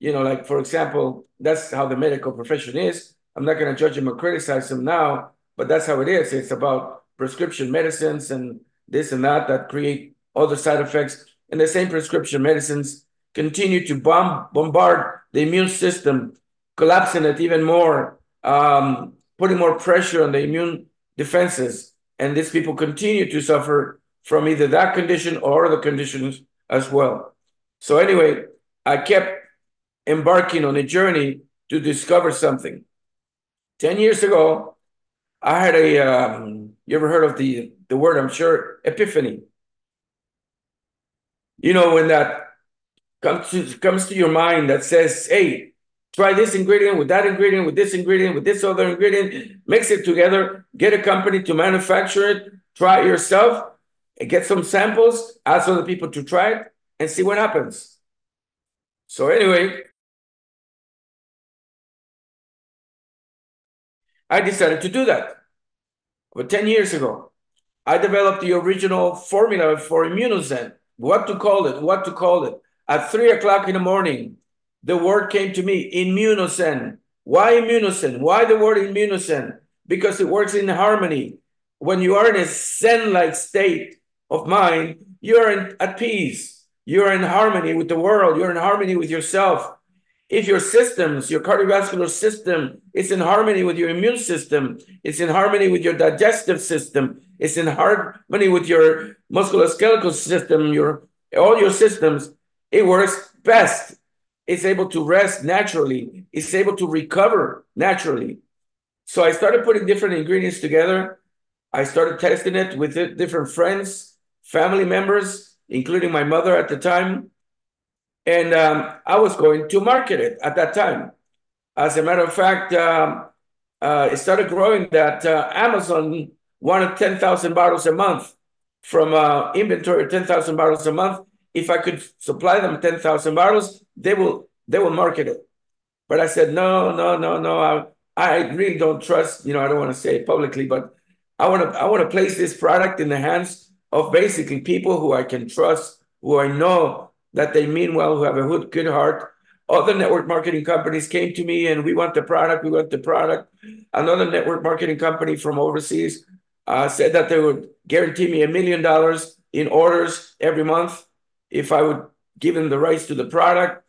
you 0.00 0.14
know, 0.14 0.22
like 0.22 0.46
for 0.46 0.58
example, 0.58 1.26
that's 1.38 1.70
how 1.70 1.86
the 1.86 1.96
medical 1.96 2.32
profession 2.32 2.78
is. 2.78 3.12
I'm 3.36 3.44
not 3.44 3.58
going 3.58 3.70
to 3.70 3.78
judge 3.78 3.96
them 3.96 4.08
or 4.08 4.16
criticize 4.16 4.70
them 4.70 4.82
now, 4.82 5.32
but 5.58 5.68
that's 5.68 5.84
how 5.84 6.00
it 6.00 6.08
is. 6.08 6.32
It's 6.32 6.52
about 6.52 7.04
prescription 7.18 7.70
medicines 7.70 8.30
and 8.30 8.60
this 8.88 9.12
and 9.12 9.22
that 9.24 9.46
that 9.48 9.68
create 9.68 10.16
other 10.34 10.56
side 10.56 10.80
effects. 10.80 11.26
And 11.50 11.60
the 11.60 11.66
same 11.66 11.88
prescription 11.90 12.40
medicines 12.40 13.04
continue 13.34 13.86
to 13.88 14.00
bomb, 14.00 14.48
bombard 14.54 15.20
the 15.32 15.42
immune 15.42 15.68
system, 15.68 16.32
collapsing 16.78 17.26
it 17.26 17.40
even 17.40 17.62
more, 17.62 18.20
um, 18.42 19.18
putting 19.36 19.58
more 19.58 19.78
pressure 19.78 20.24
on 20.24 20.32
the 20.32 20.40
immune 20.40 20.86
defenses. 21.18 21.92
And 22.18 22.36
these 22.36 22.50
people 22.50 22.74
continue 22.74 23.30
to 23.30 23.40
suffer 23.40 24.00
from 24.24 24.48
either 24.48 24.66
that 24.68 24.94
condition 24.94 25.36
or 25.38 25.66
other 25.66 25.78
conditions 25.78 26.42
as 26.68 26.90
well. 26.90 27.34
So, 27.80 27.98
anyway, 27.98 28.44
I 28.84 28.98
kept 28.98 29.30
embarking 30.06 30.64
on 30.64 30.76
a 30.76 30.82
journey 30.82 31.40
to 31.68 31.80
discover 31.80 32.32
something. 32.32 32.84
10 33.78 33.98
years 34.00 34.22
ago, 34.22 34.76
I 35.40 35.60
had 35.60 35.74
a 35.74 35.98
um, 35.98 36.72
you 36.86 36.96
ever 36.96 37.08
heard 37.08 37.24
of 37.24 37.36
the 37.36 37.72
the 37.88 37.96
word 37.96 38.18
I'm 38.18 38.28
sure 38.28 38.80
epiphany. 38.84 39.42
You 41.58 41.74
know 41.74 41.94
when 41.94 42.08
that 42.08 42.48
comes 43.22 43.50
to 43.50 43.78
comes 43.78 44.06
to 44.08 44.14
your 44.14 44.30
mind 44.30 44.70
that 44.70 44.84
says, 44.84 45.26
"Hey, 45.26 45.72
try 46.18 46.32
this 46.32 46.52
ingredient 46.56 46.98
with 46.98 47.06
that 47.14 47.24
ingredient 47.26 47.64
with 47.64 47.76
this 47.76 47.94
ingredient 47.94 48.34
with 48.34 48.44
this 48.44 48.64
other 48.64 48.88
ingredient, 48.88 49.62
mix 49.68 49.92
it 49.92 50.04
together, 50.04 50.66
get 50.76 50.92
a 50.92 51.00
company 51.00 51.40
to 51.44 51.54
manufacture 51.54 52.28
it, 52.28 52.52
try 52.74 53.00
it 53.00 53.06
yourself, 53.06 53.52
get 54.26 54.44
some 54.44 54.64
samples, 54.64 55.38
ask 55.46 55.68
other 55.68 55.84
people 55.84 56.10
to 56.10 56.24
try 56.24 56.46
it, 56.54 56.62
and 56.98 57.08
see 57.08 57.22
what 57.22 57.38
happens." 57.38 57.98
So 59.06 59.28
anyway, 59.28 59.84
I 64.28 64.40
decided 64.40 64.80
to 64.80 64.88
do 64.88 65.04
that. 65.04 65.36
But 66.34 66.50
10 66.50 66.66
years 66.66 66.92
ago, 66.92 67.30
I 67.86 67.96
developed 67.98 68.40
the 68.40 68.54
original 68.54 69.14
formula 69.14 69.78
for 69.78 70.04
Immunozen, 70.04 70.74
what 70.96 71.28
to 71.28 71.36
call 71.36 71.68
it, 71.68 71.80
what 71.80 72.04
to 72.06 72.10
call 72.10 72.42
it. 72.44 72.54
At 72.88 73.12
three 73.12 73.30
o'clock 73.30 73.68
in 73.68 73.74
the 73.74 73.86
morning, 73.92 74.37
the 74.82 74.96
word 74.96 75.30
came 75.30 75.52
to 75.54 75.62
me, 75.62 75.90
Immunozen. 75.92 76.98
Why 77.24 77.52
Immunozen? 77.54 78.20
Why 78.20 78.44
the 78.44 78.58
word 78.58 78.78
Immunozen? 78.78 79.58
Because 79.86 80.20
it 80.20 80.28
works 80.28 80.54
in 80.54 80.68
harmony. 80.68 81.38
when 81.78 82.02
you 82.02 82.16
are 82.16 82.28
in 82.28 82.36
a 82.36 82.44
zen-like 82.44 83.36
state 83.36 83.96
of 84.30 84.46
mind, 84.46 84.96
you're 85.20 85.50
in, 85.50 85.76
at 85.78 85.96
peace. 85.96 86.66
You're 86.84 87.12
in 87.12 87.22
harmony 87.22 87.74
with 87.74 87.88
the 87.88 87.98
world. 87.98 88.36
You're 88.36 88.50
in 88.50 88.56
harmony 88.56 88.96
with 88.96 89.10
yourself. 89.10 89.74
If 90.28 90.46
your 90.46 90.60
systems, 90.60 91.30
your 91.30 91.40
cardiovascular 91.40 92.08
system, 92.08 92.82
is 92.92 93.10
in 93.10 93.20
harmony 93.20 93.62
with 93.62 93.78
your 93.78 93.88
immune 93.88 94.18
system, 94.18 94.78
it's 95.02 95.20
in 95.20 95.28
harmony 95.28 95.68
with 95.68 95.82
your 95.82 95.94
digestive 95.94 96.60
system, 96.60 97.22
it's 97.38 97.56
in 97.56 97.66
harmony 97.66 98.48
with 98.48 98.66
your 98.66 99.16
musculoskeletal 99.32 100.12
system, 100.12 100.72
your 100.72 101.08
all 101.36 101.58
your 101.58 101.70
systems, 101.70 102.30
it 102.70 102.86
works 102.86 103.32
best. 103.42 103.97
It's 104.48 104.64
able 104.64 104.88
to 104.88 105.04
rest 105.04 105.44
naturally. 105.44 106.24
It's 106.32 106.54
able 106.54 106.74
to 106.76 106.88
recover 106.88 107.66
naturally. 107.76 108.38
So 109.04 109.22
I 109.22 109.32
started 109.32 109.64
putting 109.64 109.86
different 109.86 110.14
ingredients 110.14 110.60
together. 110.60 111.20
I 111.72 111.84
started 111.84 112.18
testing 112.18 112.56
it 112.56 112.78
with 112.78 112.94
different 112.94 113.50
friends, 113.50 114.16
family 114.42 114.86
members, 114.86 115.54
including 115.68 116.10
my 116.10 116.24
mother 116.24 116.56
at 116.56 116.68
the 116.68 116.78
time. 116.78 117.30
And 118.24 118.54
um, 118.54 118.90
I 119.06 119.18
was 119.18 119.36
going 119.36 119.68
to 119.68 119.80
market 119.82 120.18
it 120.20 120.38
at 120.42 120.56
that 120.56 120.74
time. 120.74 121.12
As 121.76 121.98
a 121.98 122.02
matter 122.02 122.24
of 122.24 122.32
fact, 122.32 122.72
um, 122.72 123.26
uh, 123.82 124.08
it 124.10 124.16
started 124.16 124.48
growing 124.48 124.88
that 124.92 125.26
uh, 125.26 125.50
Amazon 125.54 126.32
wanted 126.60 126.96
10,000 126.96 127.54
bottles 127.54 127.86
a 127.86 127.92
month 127.92 128.34
from 128.82 129.12
uh, 129.12 129.52
inventory 129.52 130.08
10,000 130.08 130.56
bottles 130.56 130.86
a 130.86 130.92
month. 130.92 131.27
If 131.54 131.70
I 131.70 131.78
could 131.78 132.02
supply 132.18 132.60
them 132.60 132.80
10,000 132.80 133.34
bottles, 133.34 133.82
they 133.96 134.14
will 134.14 134.48
they 134.68 134.78
will 134.78 134.90
market 134.90 135.28
it. 135.28 135.48
But 136.08 136.20
I 136.20 136.26
said, 136.26 136.52
no, 136.52 136.94
no, 136.94 137.16
no, 137.16 137.40
no. 137.40 137.60
I, 137.60 137.86
I 138.16 138.48
really 138.48 138.78
don't 138.78 139.02
trust, 139.02 139.46
you 139.46 139.52
know, 139.52 139.60
I 139.60 139.68
don't 139.68 139.78
want 139.78 139.92
to 139.94 140.00
say 140.00 140.16
it 140.16 140.26
publicly, 140.26 140.66
but 140.66 140.94
I 141.38 141.48
want 141.48 141.62
to 141.62 141.78
I 141.78 141.84
want 141.84 142.02
to 142.02 142.08
place 142.08 142.36
this 142.36 142.56
product 142.56 143.00
in 143.00 143.08
the 143.08 143.18
hands 143.18 143.70
of 143.92 144.12
basically 144.12 144.60
people 144.60 145.00
who 145.00 145.12
I 145.12 145.22
can 145.22 145.48
trust, 145.48 146.02
who 146.20 146.38
I 146.38 146.48
know 146.48 147.10
that 147.34 147.54
they 147.54 147.66
mean 147.66 147.94
well, 147.94 148.16
who 148.16 148.24
have 148.24 148.36
a 148.36 148.66
good, 148.68 148.86
heart. 148.86 149.32
Other 149.68 149.94
network 149.94 150.26
marketing 150.26 150.64
companies 150.64 151.08
came 151.08 151.34
to 151.34 151.44
me 151.44 151.66
and 151.66 151.84
we 151.84 151.94
want 151.94 152.14
the 152.14 152.22
product, 152.22 152.64
we 152.64 152.70
want 152.70 152.90
the 152.90 152.98
product. 152.98 153.52
Another 153.92 154.30
network 154.30 154.62
marketing 154.62 154.98
company 154.98 155.36
from 155.36 155.58
overseas 155.58 156.24
uh, 156.66 156.88
said 156.88 157.12
that 157.12 157.28
they 157.28 157.38
would 157.38 157.68
guarantee 157.86 158.30
me 158.30 158.42
a 158.42 158.48
million 158.48 158.80
dollars 158.82 159.36
in 159.52 159.68
orders 159.68 160.34
every 160.40 160.64
month 160.64 161.04
if 161.50 161.72
I 161.72 161.82
would 161.82 162.06
give 162.38 162.54
them 162.54 162.68
the 162.68 162.78
rights 162.78 163.06
to 163.06 163.14
the 163.14 163.24
product. 163.24 163.84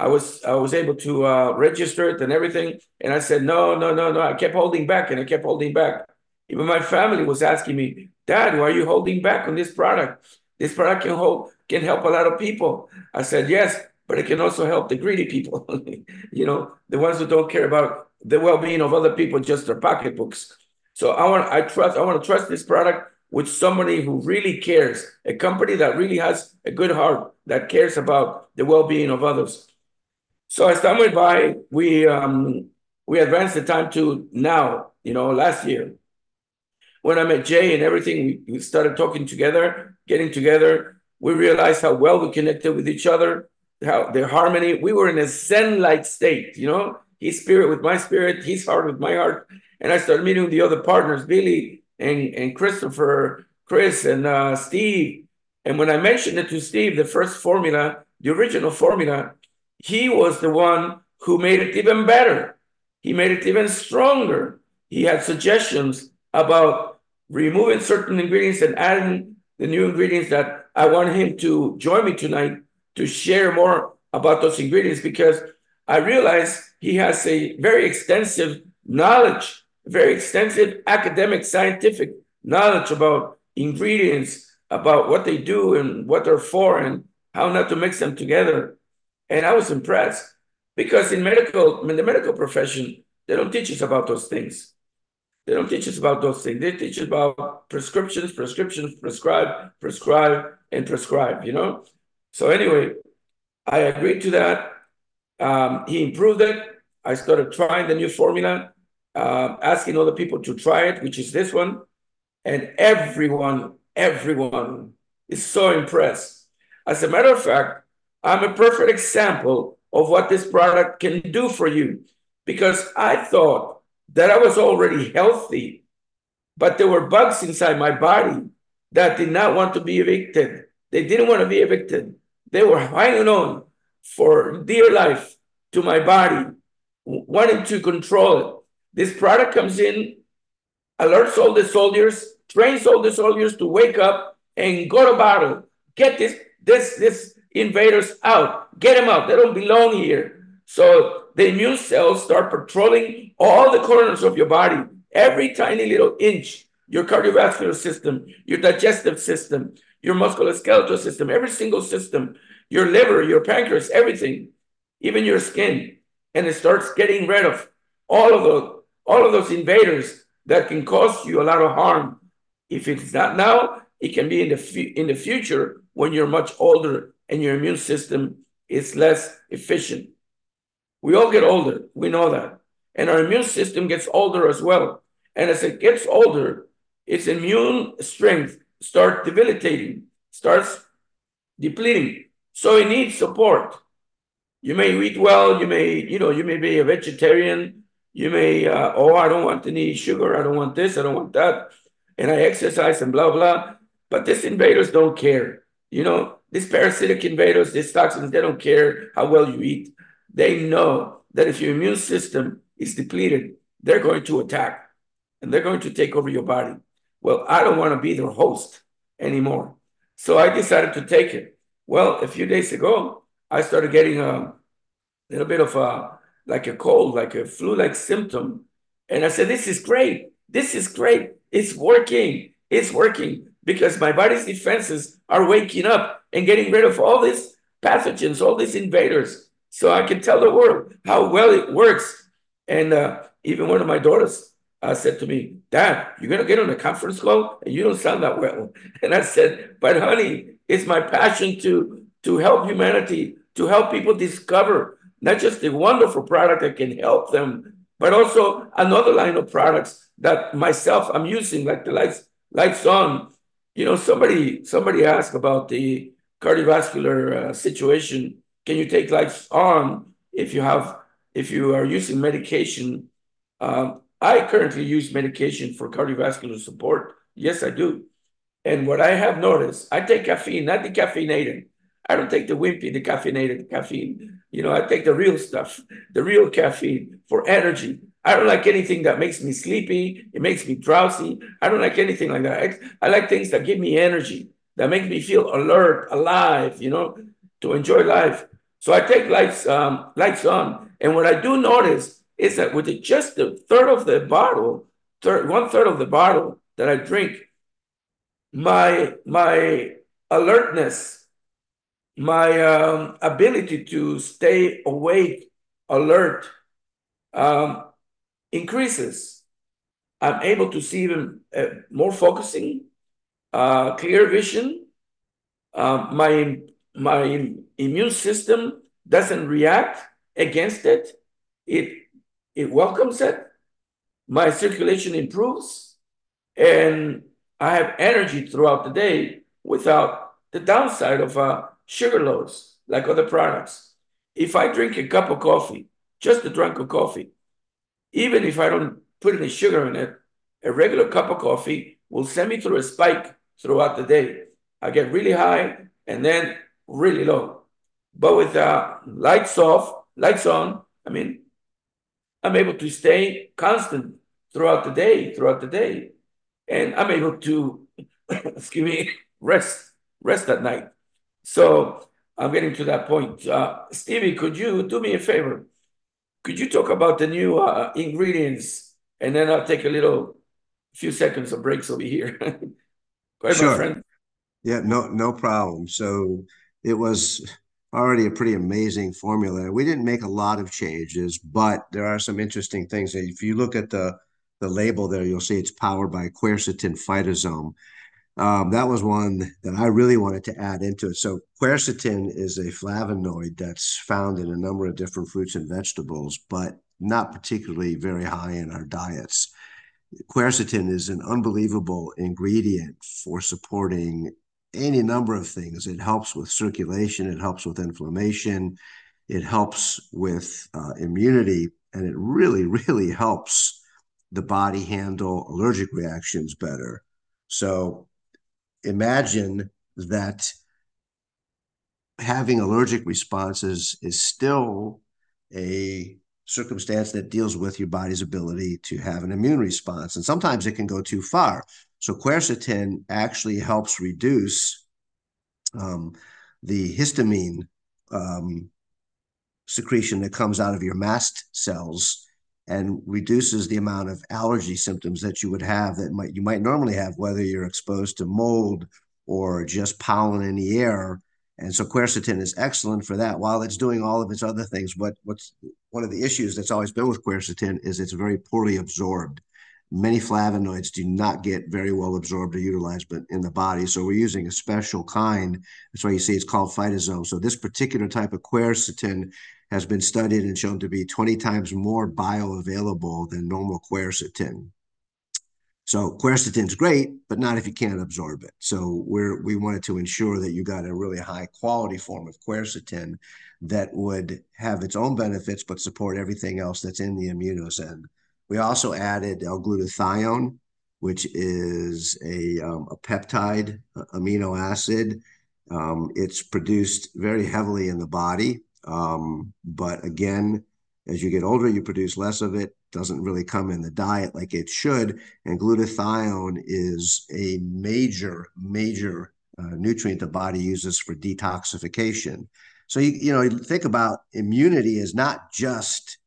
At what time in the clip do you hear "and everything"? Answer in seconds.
2.20-2.78, 37.74-38.24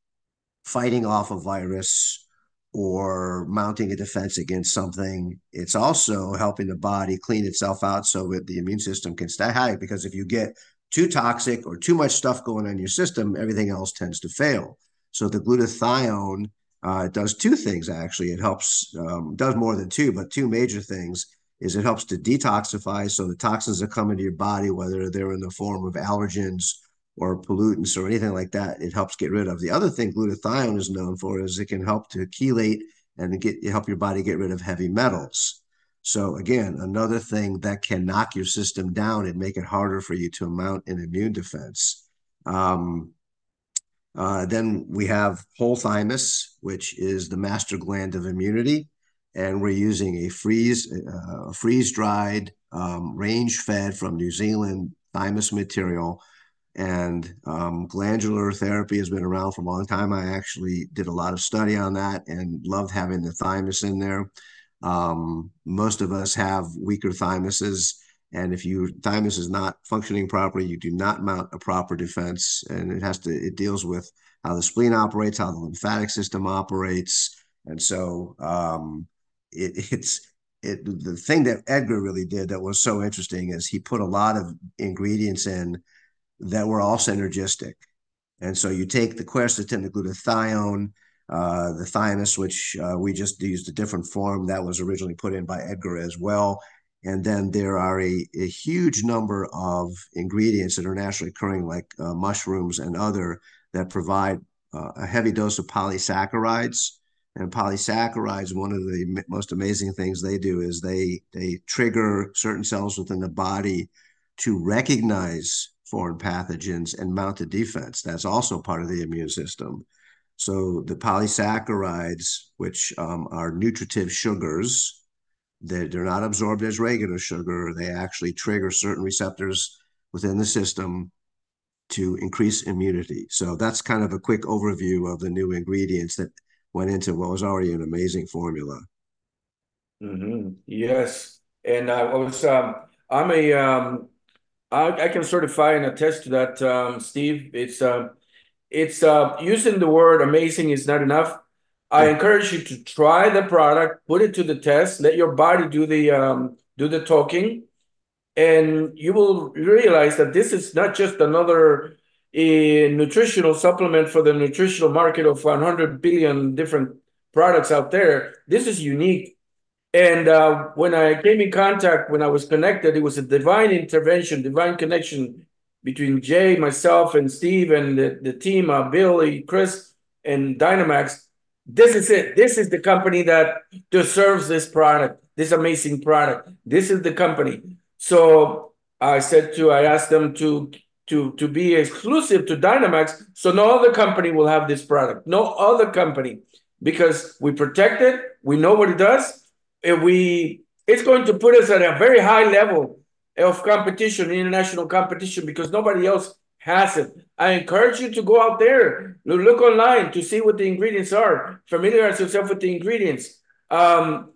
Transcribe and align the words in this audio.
fighting 0.66 1.06
off 1.06 1.32
a 1.32 1.40
virus 1.40 2.28
or 2.74 3.46
mounting 3.50 3.92
a 3.92 3.96
defense 3.96 4.38
against 4.38 4.74
something. 4.74 5.40
It's 5.52 5.76
also 5.76 6.34
helping 6.34 6.68
the 6.68 6.76
body 6.76 7.18
clean 7.18 7.46
itself 7.46 7.84
out 7.84 8.06
so 8.06 8.28
that 8.30 8.48
the 8.48 8.58
immune 8.60 8.80
system 8.80 9.16
can 9.16 9.28
stay 9.28 9.52
high. 9.52 9.76
Because 9.76 10.06
if 10.06 10.14
you 10.14 10.26
get 10.26 10.56
too 10.92 11.08
toxic 11.08 11.66
or 11.66 11.78
too 11.78 11.96
much 11.96 12.12
stuff 12.12 12.44
going 12.44 12.66
on 12.66 12.74
in 12.74 12.78
your 12.78 12.88
system, 12.88 13.36
everything 13.36 13.70
else 13.70 13.92
tends 13.92 14.20
to 14.20 14.30
fail. 14.30 14.78
So 15.12 15.28
the 15.28 15.40
glutathione 15.40 16.50
uh, 16.84 17.08
does 17.08 17.36
two 17.36 17.56
things 17.56 17.90
actually. 17.90 18.30
It 18.30 18.40
helps 18.40 18.94
um, 18.98 19.36
does 19.36 19.56
more 19.56 19.76
than 19.76 19.90
two, 19.90 20.12
but 20.12 20.32
two 20.32 20.50
major 20.50 20.82
things 20.82 21.28
is 21.60 21.76
it 21.76 21.84
helps 21.84 22.06
to 22.06 22.16
detoxify. 22.16 23.10
So 23.10 23.28
the 23.28 23.36
toxins 23.36 23.80
that 23.80 23.92
come 23.92 24.12
into 24.12 24.24
your 24.24 24.32
body, 24.34 24.72
whether 24.72 25.10
they're 25.10 25.34
in 25.34 25.40
the 25.40 25.52
form 25.52 25.86
of 25.86 25.94
allergens 25.94 26.74
or 27.18 27.42
pollutants 27.42 27.98
or 27.98 28.08
anything 28.08 28.34
like 28.34 28.52
that, 28.52 28.82
it 28.82 28.94
helps 28.94 29.16
get 29.16 29.32
rid 29.32 29.48
of. 29.48 29.60
The 29.60 29.70
other 29.70 29.90
thing 29.90 30.12
glutathione 30.12 30.78
is 30.78 30.90
known 30.90 31.18
for 31.18 31.44
is 31.44 31.60
it 31.60 31.68
can 31.68 31.86
help 31.86 32.10
to 32.10 32.26
chelate 32.26 32.80
and 33.18 33.40
get 33.40 33.64
help 33.68 33.88
your 33.88 33.98
body 33.98 34.24
get 34.24 34.40
rid 34.40 34.52
of 34.52 34.62
heavy 34.62 34.90
metals. 34.90 35.61
So 36.04 36.38
again, 36.38 36.78
another 36.80 37.20
thing 37.20 37.60
that 37.60 37.84
can 37.84 38.06
knock 38.06 38.36
your 38.36 38.46
system 38.46 38.94
down 38.94 39.28
and 39.28 39.38
make 39.38 39.58
it 39.58 39.66
harder 39.66 40.02
for 40.02 40.14
you 40.16 40.30
to 40.32 40.50
mount 40.50 40.84
an 40.88 41.00
immune 41.00 41.34
defense. 41.34 42.08
Um, 42.46 43.12
uh, 44.18 44.46
then 44.46 44.86
we 44.90 45.06
have 45.08 45.46
whole 45.58 45.76
thymus, 45.76 46.58
which 46.62 46.98
is 47.00 47.30
the 47.30 47.38
master 47.38 47.78
gland 47.78 48.16
of 48.16 48.26
immunity, 48.26 48.90
and 49.36 49.62
we're 49.62 49.70
using 49.70 50.26
a 50.26 50.30
freeze 50.30 50.92
uh, 50.92 51.54
freeze 51.54 51.94
dried 51.94 52.52
um, 52.72 53.16
range 53.16 53.60
fed 53.60 53.98
from 53.98 54.18
New 54.18 54.32
Zealand 54.32 54.94
thymus 55.14 55.54
material. 55.54 56.22
And 56.76 57.34
um, 57.46 57.86
glandular 57.88 58.52
therapy 58.54 58.98
has 58.98 59.10
been 59.10 59.24
around 59.24 59.52
for 59.52 59.62
a 59.62 59.66
long 59.66 59.86
time. 59.86 60.14
I 60.14 60.34
actually 60.34 60.88
did 60.94 61.08
a 61.08 61.12
lot 61.12 61.34
of 61.34 61.42
study 61.42 61.76
on 61.76 61.94
that 61.94 62.24
and 62.28 62.66
loved 62.66 62.92
having 62.92 63.22
the 63.22 63.34
thymus 63.34 63.84
in 63.84 64.00
there. 64.00 64.32
Um, 64.82 65.52
most 65.66 66.02
of 66.02 66.12
us 66.12 66.34
have 66.36 66.66
weaker 66.78 67.10
thymuses 67.10 67.94
and 68.34 68.54
if 68.54 68.66
your 68.66 68.90
thymus 69.04 69.38
is 69.38 69.50
not 69.50 69.78
functioning 69.84 70.28
properly, 70.28 70.66
you 70.66 70.78
do 70.78 70.92
not 70.92 71.22
mount 71.22 71.50
a 71.52 71.60
proper 71.60 71.96
defense. 71.96 72.64
And 72.70 72.92
it 72.92 73.02
has 73.02 73.20
to, 73.20 73.30
it 73.30 73.56
deals 73.56 73.86
with 73.86 74.10
how 74.44 74.56
the 74.56 74.64
spleen 74.64 74.94
operates, 74.94 75.38
how 75.38 75.52
the 75.52 75.58
lymphatic 75.58 76.10
system 76.10 76.48
operates. 76.48 77.36
And 77.66 77.82
so 77.82 78.36
um, 78.40 79.08
it, 79.52 79.72
it's, 79.92 80.22
it, 80.64 80.86
the 80.86 81.18
thing 81.18 81.44
that 81.44 81.64
Edgar 81.68 82.02
really 82.02 82.26
did 82.26 82.50
that 82.50 82.62
was 82.62 82.82
so 82.82 83.02
interesting 83.02 83.50
is 83.50 83.66
he 83.66 83.80
put 83.80 84.00
a 84.00 84.06
lot 84.06 84.38
of 84.38 84.54
ingredients 84.78 85.48
in 85.48 85.82
that 86.40 86.68
were 86.68 86.80
all 86.80 86.98
synergistic. 86.98 87.74
And 88.40 88.58
so 88.58 88.70
you 88.70 88.86
take 88.86 89.18
the 89.18 89.26
quercetin, 89.26 89.84
the 89.84 89.90
glutathione, 89.90 90.92
uh, 91.32 91.74
the 91.74 91.86
thymus, 91.86 92.38
which 92.38 92.76
uh, 92.82 92.98
we 92.98 93.14
just 93.14 93.42
used 93.42 93.70
a 93.70 93.72
different 93.72 94.06
form 94.06 94.46
that 94.48 94.64
was 94.64 94.82
originally 94.82 95.16
put 95.16 95.34
in 95.34 95.46
by 95.46 95.62
Edgar 95.62 95.98
as 95.98 96.18
well. 96.18 96.60
And 97.04 97.24
then 97.24 97.50
there 97.52 97.78
are 97.80 98.00
a, 98.02 98.28
a 98.40 98.48
huge 98.48 99.04
number 99.04 99.48
of 99.54 99.92
ingredients 100.14 100.76
that 100.76 100.86
are 100.86 100.94
naturally 100.94 101.30
occurring, 101.30 101.66
like 101.66 101.88
uh, 102.00 102.14
mushrooms 102.14 102.80
and 102.80 102.96
other, 102.96 103.40
that 103.74 103.90
provide 103.90 104.40
uh, 104.74 104.92
a 104.98 105.06
heavy 105.06 105.32
dose 105.32 105.58
of 105.58 105.68
polysaccharides. 105.68 106.98
And 107.38 107.50
polysaccharides, 107.50 108.54
one 108.54 108.74
of 108.74 108.80
the 108.80 109.24
most 109.30 109.54
amazing 109.54 109.94
things 109.94 110.22
they 110.22 110.38
do 110.38 110.60
is 110.60 110.82
they 110.82 111.22
they 111.32 111.62
trigger 111.66 112.32
certain 112.36 112.66
cells 112.66 112.98
within 112.98 113.22
the 113.22 113.30
body 113.30 113.90
to 114.40 114.62
recognize 114.62 115.70
foreign 115.86 116.18
pathogens 116.18 116.98
and 117.00 117.14
mount 117.14 117.40
a 117.40 117.46
defense. 117.46 118.02
That's 118.02 118.26
also 118.26 118.62
part 118.62 118.82
of 118.82 118.90
the 118.90 119.02
immune 119.02 119.30
system. 119.30 119.86
So 120.42 120.82
the 120.88 120.96
polysaccharides, 120.96 122.46
which 122.58 122.92
um, 122.98 123.28
are 123.30 123.52
nutritive 123.52 124.12
sugars, 124.12 125.04
they're, 125.62 125.88
they're 125.88 126.04
not 126.04 126.24
absorbed 126.24 126.64
as 126.64 126.80
regular 126.80 127.20
sugar. 127.20 127.76
They 127.78 127.92
actually 127.92 128.34
trigger 128.34 128.72
certain 128.72 129.04
receptors 129.04 129.78
within 130.14 130.40
the 130.40 130.46
system 130.46 131.12
to 131.90 132.16
increase 132.16 132.64
immunity. 132.64 133.28
So 133.30 133.56
that's 133.56 133.84
kind 133.84 134.04
of 134.04 134.14
a 134.14 134.20
quick 134.20 134.42
overview 134.42 135.14
of 135.14 135.20
the 135.20 135.30
new 135.30 135.52
ingredients 135.52 136.16
that 136.16 136.32
went 136.74 136.90
into 136.90 137.14
what 137.14 137.30
was 137.30 137.44
already 137.44 137.74
an 137.74 137.84
amazing 137.84 138.26
formula. 138.26 138.80
Mm-hmm. 140.02 140.54
Yes, 140.66 141.40
and 141.64 141.92
I 141.92 142.16
was 142.16 142.44
um, 142.44 142.78
I'm 143.12 143.30
a 143.30 143.54
um, 143.54 144.10
I, 144.72 145.04
I 145.04 145.08
can 145.10 145.24
certify 145.24 145.74
and 145.74 145.86
attest 145.86 146.24
to 146.24 146.30
that, 146.30 146.60
um, 146.64 147.00
Steve. 147.00 147.52
It's 147.54 147.80
uh, 147.84 148.08
it's 148.72 149.04
uh, 149.04 149.38
using 149.42 149.80
the 149.80 149.90
word 149.90 150.22
amazing 150.22 150.72
is 150.72 150.88
not 150.88 151.02
enough. 151.02 151.38
I 151.92 152.08
encourage 152.08 152.54
you 152.54 152.64
to 152.64 152.84
try 152.86 153.30
the 153.30 153.44
product, 153.44 154.08
put 154.08 154.22
it 154.22 154.34
to 154.36 154.44
the 154.44 154.56
test, 154.56 155.02
let 155.02 155.18
your 155.18 155.34
body 155.34 155.68
do 155.68 155.86
the 155.86 156.12
um, 156.12 156.58
do 156.78 156.88
the 156.88 157.04
talking, 157.04 157.64
and 158.38 158.98
you 158.98 159.12
will 159.12 159.50
realize 159.50 160.16
that 160.16 160.32
this 160.32 160.54
is 160.54 160.74
not 160.74 160.96
just 160.96 161.20
another 161.20 161.98
a 162.34 162.88
nutritional 162.94 163.54
supplement 163.54 164.08
for 164.08 164.22
the 164.22 164.32
nutritional 164.32 164.90
market 164.90 165.26
of 165.26 165.44
100 165.44 166.02
billion 166.02 166.56
different 166.56 166.96
products 167.34 167.72
out 167.72 167.92
there. 167.92 168.36
This 168.48 168.68
is 168.68 168.82
unique. 168.82 169.38
And 169.94 170.30
uh, 170.30 170.70
when 170.76 170.96
I 170.96 171.22
came 171.22 171.42
in 171.42 171.52
contact, 171.52 172.10
when 172.10 172.22
I 172.22 172.28
was 172.28 172.46
connected, 172.46 172.96
it 172.96 173.04
was 173.04 173.18
a 173.18 173.22
divine 173.22 173.72
intervention, 173.72 174.42
divine 174.42 174.78
connection 174.78 175.46
between 175.84 176.22
Jay, 176.22 176.56
myself, 176.58 177.16
and 177.16 177.32
Steve, 177.32 177.72
and 177.72 177.98
the, 177.98 178.20
the 178.22 178.34
team, 178.34 178.70
uh, 178.70 178.90
Billy, 178.90 179.42
Chris, 179.42 179.94
and 180.24 180.60
Dynamax 180.60 181.26
this 181.66 181.96
is 181.96 182.10
it. 182.10 182.36
This 182.36 182.58
is 182.58 182.70
the 182.70 182.80
company 182.80 183.24
that 183.24 183.64
deserves 183.92 184.48
this 184.48 184.68
product, 184.68 185.24
this 185.36 185.52
amazing 185.52 186.02
product. 186.02 186.50
This 186.66 186.90
is 186.90 187.02
the 187.02 187.14
company. 187.14 187.62
So 187.98 188.74
I 189.00 189.20
said 189.20 189.56
to, 189.56 189.72
I 189.72 189.84
asked 189.84 190.10
them 190.10 190.34
to 190.36 190.72
to 191.08 191.34
to 191.34 191.48
be 191.48 191.76
exclusive 191.76 192.46
to 192.48 192.58
Dynamax, 192.58 193.24
so 193.34 193.52
no 193.52 193.78
other 193.78 193.92
company 193.92 194.32
will 194.32 194.48
have 194.48 194.68
this 194.68 194.84
product. 194.84 195.28
No 195.28 195.54
other 195.54 195.92
company, 195.92 196.40
because 196.82 197.38
we 197.40 197.52
protect 197.52 198.02
it. 198.02 198.22
We 198.44 198.58
know 198.58 198.74
what 198.74 198.90
it 198.90 198.98
does, 198.98 199.48
and 199.84 200.02
we 200.02 200.62
it's 200.88 201.04
going 201.04 201.26
to 201.26 201.34
put 201.34 201.56
us 201.56 201.70
at 201.70 201.82
a 201.82 201.98
very 201.98 202.20
high 202.20 202.50
level 202.50 203.00
of 203.38 203.64
competition, 203.64 204.32
international 204.32 204.88
competition, 204.88 205.46
because 205.46 205.72
nobody 205.72 206.06
else 206.06 206.34
has 206.60 206.98
it. 206.98 207.12
I 207.38 207.52
encourage 207.54 208.00
you 208.00 208.12
to 208.12 208.22
go 208.22 208.42
out 208.42 208.60
there, 208.60 209.20
look 209.26 209.62
online 209.62 210.12
to 210.12 210.22
see 210.22 210.42
what 210.42 210.58
the 210.58 210.68
ingredients 210.68 211.12
are, 211.12 211.64
familiarize 211.68 212.20
yourself 212.20 212.50
with 212.50 212.60
the 212.60 212.76
ingredients. 212.76 213.40
Um, 213.70 214.34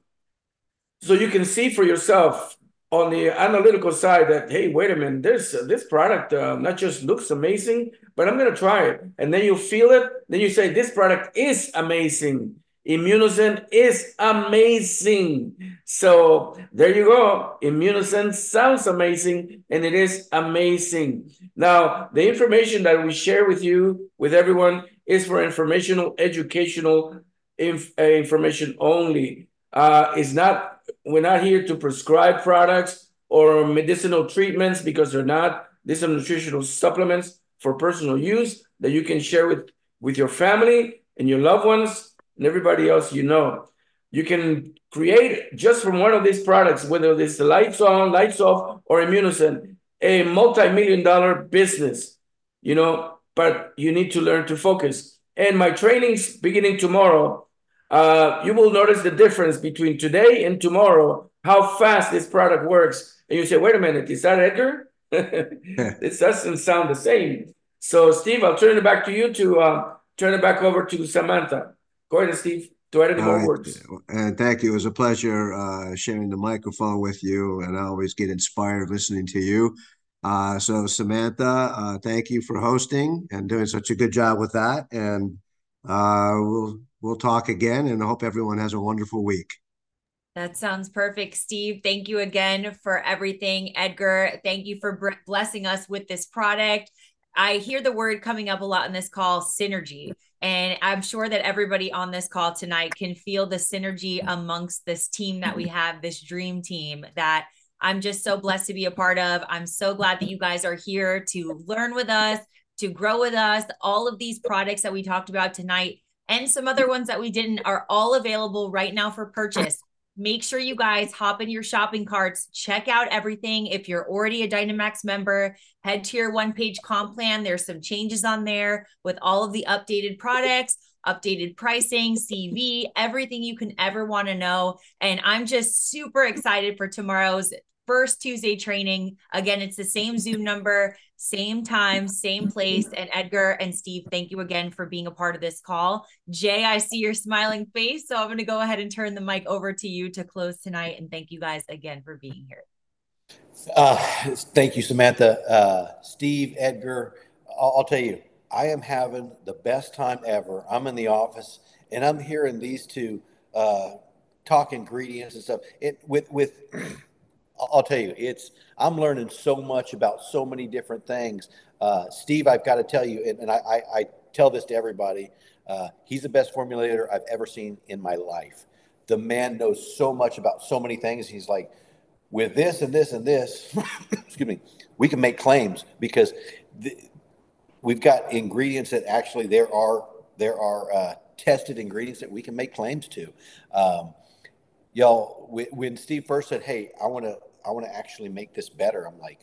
so 1.01 1.13
you 1.13 1.29
can 1.29 1.45
see 1.45 1.69
for 1.69 1.83
yourself 1.83 2.57
on 2.91 3.11
the 3.11 3.29
analytical 3.29 3.91
side 3.91 4.29
that 4.29 4.49
hey 4.49 4.69
wait 4.69 4.91
a 4.91 4.95
minute 4.95 5.21
this 5.21 5.55
this 5.67 5.85
product 5.85 6.33
uh, 6.33 6.55
not 6.55 6.77
just 6.77 7.03
looks 7.03 7.31
amazing 7.31 7.91
but 8.15 8.27
i'm 8.27 8.37
going 8.37 8.49
to 8.49 8.57
try 8.57 8.85
it 8.85 9.03
and 9.17 9.33
then 9.33 9.43
you 9.43 9.55
feel 9.55 9.89
it 9.91 10.09
then 10.29 10.39
you 10.39 10.49
say 10.49 10.69
this 10.69 10.91
product 10.91 11.35
is 11.35 11.71
amazing 11.73 12.55
Immunozen 12.87 13.65
is 13.71 14.13
amazing. 14.19 15.55
So 15.85 16.55
there 16.71 16.95
you 16.95 17.05
go. 17.05 17.57
Immunozen 17.63 18.33
sounds 18.33 18.85
amazing 18.85 19.63
and 19.69 19.83
it 19.83 19.93
is 19.93 20.29
amazing. 20.31 21.31
Now, 21.55 22.09
the 22.13 22.27
information 22.27 22.83
that 22.83 23.03
we 23.03 23.11
share 23.11 23.47
with 23.47 23.63
you, 23.63 24.11
with 24.19 24.35
everyone, 24.35 24.83
is 25.07 25.25
for 25.25 25.43
informational, 25.43 26.13
educational 26.19 27.21
inf 27.57 27.91
uh, 27.97 28.03
information 28.03 28.75
only. 28.79 29.47
Uh, 29.73 30.13
it's 30.15 30.33
not, 30.33 30.81
we're 31.05 31.21
not 31.21 31.43
here 31.43 31.65
to 31.65 31.75
prescribe 31.75 32.43
products 32.43 33.09
or 33.29 33.65
medicinal 33.65 34.27
treatments 34.27 34.81
because 34.81 35.11
they're 35.11 35.25
not. 35.25 35.67
These 35.85 36.03
are 36.03 36.07
nutritional 36.07 36.61
supplements 36.61 37.39
for 37.59 37.73
personal 37.73 38.17
use 38.17 38.63
that 38.79 38.91
you 38.91 39.03
can 39.03 39.19
share 39.19 39.47
with, 39.47 39.69
with 39.99 40.17
your 40.17 40.27
family 40.27 41.01
and 41.17 41.27
your 41.27 41.39
loved 41.39 41.65
ones 41.65 42.14
and 42.37 42.45
everybody 42.45 42.89
else 42.89 43.13
you 43.13 43.23
know. 43.23 43.67
You 44.11 44.23
can 44.23 44.75
create 44.91 45.55
just 45.55 45.83
from 45.83 45.99
one 45.99 46.13
of 46.13 46.23
these 46.23 46.43
products, 46.43 46.85
whether 46.85 47.19
it's 47.19 47.37
the 47.37 47.43
lights 47.43 47.81
on, 47.81 48.11
lights 48.11 48.39
off, 48.39 48.81
or 48.85 49.01
Immunozen, 49.01 49.75
a 50.01 50.23
multi-million 50.23 51.03
dollar 51.03 51.35
business, 51.43 52.17
you 52.61 52.75
know, 52.75 53.17
but 53.35 53.73
you 53.77 53.91
need 53.91 54.11
to 54.11 54.21
learn 54.21 54.47
to 54.47 54.55
focus. 54.55 55.19
And 55.35 55.57
my 55.57 55.71
training's 55.71 56.37
beginning 56.37 56.77
tomorrow. 56.77 57.47
Uh, 57.91 58.41
you 58.45 58.53
will 58.53 58.71
notice 58.71 59.03
the 59.03 59.11
difference 59.11 59.57
between 59.57 59.97
today 59.97 60.45
and 60.45 60.61
tomorrow, 60.61 61.29
how 61.43 61.77
fast 61.77 62.11
this 62.11 62.25
product 62.27 62.65
works. 62.65 63.21
And 63.29 63.37
you 63.37 63.45
say, 63.45 63.57
wait 63.57 63.75
a 63.75 63.79
minute, 63.79 64.09
is 64.09 64.21
that 64.21 64.39
Edgar? 64.39 64.89
it 65.11 66.19
doesn't 66.19 66.57
sound 66.57 66.89
the 66.89 66.95
same. 66.95 67.53
So, 67.79 68.11
Steve, 68.11 68.43
I'll 68.43 68.57
turn 68.57 68.77
it 68.77 68.83
back 68.83 69.05
to 69.05 69.11
you 69.11 69.33
to 69.33 69.59
uh, 69.59 69.93
turn 70.17 70.33
it 70.33 70.41
back 70.41 70.63
over 70.63 70.85
to 70.85 71.05
Samantha. 71.05 71.74
Go 72.09 72.19
ahead, 72.19 72.35
Steve. 72.35 72.69
Do 72.91 73.01
I 73.01 73.07
have 73.07 73.17
any 73.17 73.25
more 73.25 73.37
right. 73.37 73.47
words? 73.47 73.83
And 74.09 74.37
thank 74.37 74.63
you. 74.63 74.71
It 74.71 74.75
was 74.75 74.85
a 74.85 74.91
pleasure 74.91 75.53
uh, 75.53 75.95
sharing 75.95 76.29
the 76.29 76.37
microphone 76.37 77.01
with 77.01 77.23
you, 77.23 77.61
and 77.61 77.77
I 77.77 77.81
always 77.81 78.13
get 78.13 78.29
inspired 78.29 78.89
listening 78.89 79.25
to 79.27 79.39
you. 79.39 79.75
Uh, 80.23 80.57
so, 80.59 80.87
Samantha, 80.87 81.73
uh, 81.75 81.97
thank 81.99 82.29
you 82.29 82.41
for 82.41 82.59
hosting 82.59 83.27
and 83.31 83.49
doing 83.49 83.65
such 83.65 83.89
a 83.89 83.95
good 83.95 84.11
job 84.11 84.39
with 84.39 84.53
that. 84.53 84.87
And 84.91 85.37
uh, 85.87 86.35
we'll 86.37 86.79
we'll 87.01 87.17
talk 87.17 87.49
again, 87.49 87.87
and 87.87 88.01
I 88.01 88.07
hope 88.07 88.23
everyone 88.23 88.57
has 88.57 88.73
a 88.73 88.79
wonderful 88.79 89.23
week. 89.23 89.51
That 90.35 90.57
sounds 90.57 90.89
perfect, 90.89 91.35
Steve. 91.35 91.81
Thank 91.83 92.09
you 92.09 92.19
again 92.19 92.75
for 92.83 93.01
everything, 93.01 93.75
Edgar. 93.77 94.41
Thank 94.43 94.65
you 94.65 94.79
for 94.81 95.17
blessing 95.25 95.65
us 95.65 95.87
with 95.87 96.07
this 96.07 96.25
product. 96.25 96.91
I 97.35 97.57
hear 97.57 97.81
the 97.81 97.91
word 97.91 98.21
coming 98.21 98.49
up 98.49 98.61
a 98.61 98.65
lot 98.65 98.85
in 98.87 98.93
this 98.93 99.09
call 99.09 99.41
synergy. 99.41 100.11
And 100.45 100.77
I'm 100.83 101.01
sure 101.01 101.27
that 101.27 101.43
everybody 101.43 101.91
on 101.91 102.11
this 102.11 102.27
call 102.27 102.53
tonight 102.53 102.93
can 102.93 103.15
feel 103.15 103.47
the 103.47 103.55
synergy 103.55 104.23
amongst 104.27 104.85
this 104.85 105.07
team 105.07 105.39
that 105.39 105.55
we 105.55 105.65
mm-hmm. 105.65 105.75
have, 105.75 106.03
this 106.03 106.21
dream 106.21 106.61
team 106.61 107.03
that 107.15 107.47
I'm 107.81 107.99
just 107.99 108.23
so 108.23 108.37
blessed 108.37 108.67
to 108.67 108.75
be 108.75 108.85
a 108.85 108.91
part 108.91 109.17
of. 109.17 109.41
I'm 109.49 109.65
so 109.65 109.95
glad 109.95 110.19
that 110.19 110.29
you 110.29 110.37
guys 110.37 110.63
are 110.63 110.75
here 110.75 111.25
to 111.31 111.63
learn 111.65 111.95
with 111.95 112.09
us, 112.09 112.41
to 112.77 112.89
grow 112.89 113.19
with 113.21 113.33
us. 113.33 113.63
All 113.81 114.07
of 114.07 114.19
these 114.19 114.37
products 114.37 114.83
that 114.83 114.93
we 114.93 115.01
talked 115.01 115.29
about 115.29 115.55
tonight 115.55 116.01
and 116.29 116.47
some 116.47 116.67
other 116.67 116.87
ones 116.87 117.07
that 117.07 117.19
we 117.19 117.31
didn't 117.31 117.61
are 117.65 117.87
all 117.89 118.13
available 118.13 118.69
right 118.69 118.93
now 118.93 119.09
for 119.09 119.25
purchase 119.25 119.81
make 120.17 120.43
sure 120.43 120.59
you 120.59 120.75
guys 120.75 121.11
hop 121.11 121.41
in 121.41 121.49
your 121.49 121.63
shopping 121.63 122.05
carts, 122.05 122.47
check 122.53 122.87
out 122.87 123.07
everything. 123.09 123.67
If 123.67 123.89
you're 123.89 124.09
already 124.09 124.43
a 124.43 124.49
Dynamax 124.49 125.03
member, 125.03 125.57
head 125.83 126.03
to 126.05 126.17
your 126.17 126.31
one 126.31 126.53
page 126.53 126.77
comp 126.83 127.15
plan. 127.15 127.43
There's 127.43 127.65
some 127.65 127.81
changes 127.81 128.23
on 128.23 128.43
there 128.43 128.87
with 129.03 129.17
all 129.21 129.43
of 129.43 129.51
the 129.51 129.65
updated 129.67 130.17
products, 130.17 130.77
updated 131.05 131.57
pricing, 131.57 132.15
CV, 132.15 132.85
everything 132.95 133.43
you 133.43 133.57
can 133.57 133.73
ever 133.77 134.05
want 134.05 134.27
to 134.27 134.35
know. 134.35 134.77
And 135.01 135.21
I'm 135.23 135.45
just 135.45 135.89
super 135.89 136.23
excited 136.23 136.77
for 136.77 136.87
tomorrow's 136.87 137.53
first 137.87 138.21
Tuesday 138.21 138.55
training. 138.55 139.17
Again, 139.33 139.61
it's 139.61 139.75
the 139.75 139.83
same 139.83 140.17
Zoom 140.17 140.43
number, 140.43 140.97
same 141.17 141.63
time, 141.63 142.07
same 142.07 142.51
place. 142.51 142.87
And 142.95 143.09
Edgar 143.13 143.51
and 143.51 143.73
Steve, 143.73 144.05
thank 144.11 144.31
you 144.31 144.39
again 144.39 144.71
for 144.71 144.85
being 144.85 145.07
a 145.07 145.11
part 145.11 145.35
of 145.35 145.41
this 145.41 145.61
call. 145.61 146.05
Jay, 146.29 146.63
I 146.63 146.77
see 146.77 146.97
your 146.97 147.13
smiling 147.13 147.65
face. 147.73 148.07
So 148.07 148.15
I'm 148.15 148.27
going 148.27 148.37
to 148.37 148.45
go 148.45 148.61
ahead 148.61 148.79
and 148.79 148.91
turn 148.91 149.15
the 149.15 149.21
mic 149.21 149.45
over 149.45 149.73
to 149.73 149.87
you 149.87 150.09
to 150.11 150.23
close 150.23 150.59
tonight. 150.59 150.97
And 150.99 151.09
thank 151.09 151.31
you 151.31 151.39
guys 151.39 151.63
again 151.69 152.01
for 152.03 152.17
being 152.17 152.45
here. 152.47 152.63
Uh, 153.75 153.95
thank 153.95 154.75
you, 154.75 154.81
Samantha. 154.81 155.39
Uh, 155.49 156.01
Steve, 156.01 156.55
Edgar, 156.57 157.15
I'll, 157.49 157.75
I'll 157.77 157.83
tell 157.83 157.99
you, 157.99 158.21
I 158.51 158.67
am 158.67 158.81
having 158.81 159.31
the 159.45 159.53
best 159.53 159.93
time 159.93 160.19
ever. 160.25 160.63
I'm 160.69 160.87
in 160.87 160.95
the 160.95 161.07
office 161.07 161.59
and 161.91 162.05
I'm 162.05 162.19
hearing 162.19 162.59
these 162.59 162.85
two 162.85 163.21
uh, 163.53 163.91
talk 164.45 164.73
ingredients 164.73 165.35
and 165.35 165.43
stuff. 165.43 165.61
It 165.81 165.99
with 166.07 166.31
with 166.31 166.53
I'll 167.59 167.83
tell 167.83 167.99
you, 167.99 168.13
it's 168.17 168.51
I'm 168.77 168.97
learning 168.97 169.29
so 169.29 169.55
much 169.55 169.93
about 169.93 170.23
so 170.23 170.45
many 170.45 170.67
different 170.67 171.05
things. 171.07 171.49
Uh, 171.79 172.09
Steve, 172.09 172.47
I've 172.47 172.65
got 172.65 172.75
to 172.75 172.83
tell 172.83 173.05
you, 173.05 173.23
and, 173.25 173.39
and 173.39 173.51
I, 173.51 173.55
I, 173.55 173.81
I, 173.99 174.05
tell 174.33 174.49
this 174.49 174.65
to 174.65 174.73
everybody. 174.73 175.29
Uh, 175.65 175.87
he's 176.03 176.21
the 176.21 176.29
best 176.29 176.53
formulator 176.53 177.05
I've 177.11 177.23
ever 177.31 177.45
seen 177.45 177.77
in 177.87 178.01
my 178.01 178.15
life. 178.15 178.65
The 179.07 179.17
man 179.17 179.57
knows 179.57 179.95
so 179.95 180.13
much 180.13 180.37
about 180.37 180.61
so 180.61 180.77
many 180.77 180.97
things. 180.97 181.27
He's 181.27 181.47
like, 181.47 181.71
with 182.31 182.53
this 182.53 182.81
and 182.81 182.91
this 182.91 183.13
and 183.13 183.25
this, 183.25 183.73
excuse 184.11 184.47
me, 184.47 184.59
we 184.97 185.07
can 185.07 185.21
make 185.21 185.37
claims 185.37 185.85
because 186.01 186.33
we've 187.81 188.01
got 188.01 188.33
ingredients 188.33 188.89
that 188.89 189.05
actually 189.05 189.47
there 189.47 189.73
are 189.73 190.05
there 190.37 190.59
are 190.59 190.93
uh, 190.93 191.13
tested 191.37 191.79
ingredients 191.79 192.19
that 192.19 192.29
we 192.29 192.41
can 192.41 192.55
make 192.57 192.75
claims 192.75 193.07
to. 193.07 193.31
Um, 193.71 194.13
y'all 194.95 195.45
when 195.49 195.97
steve 195.97 196.25
first 196.25 196.47
said 196.47 196.63
hey 196.63 196.89
i 197.03 197.05
want 197.05 197.25
to 197.25 197.37
i 197.65 197.71
want 197.71 197.85
to 197.85 197.95
actually 197.95 198.29
make 198.29 198.53
this 198.53 198.69
better. 198.69 199.07
I'm 199.07 199.19
like 199.19 199.41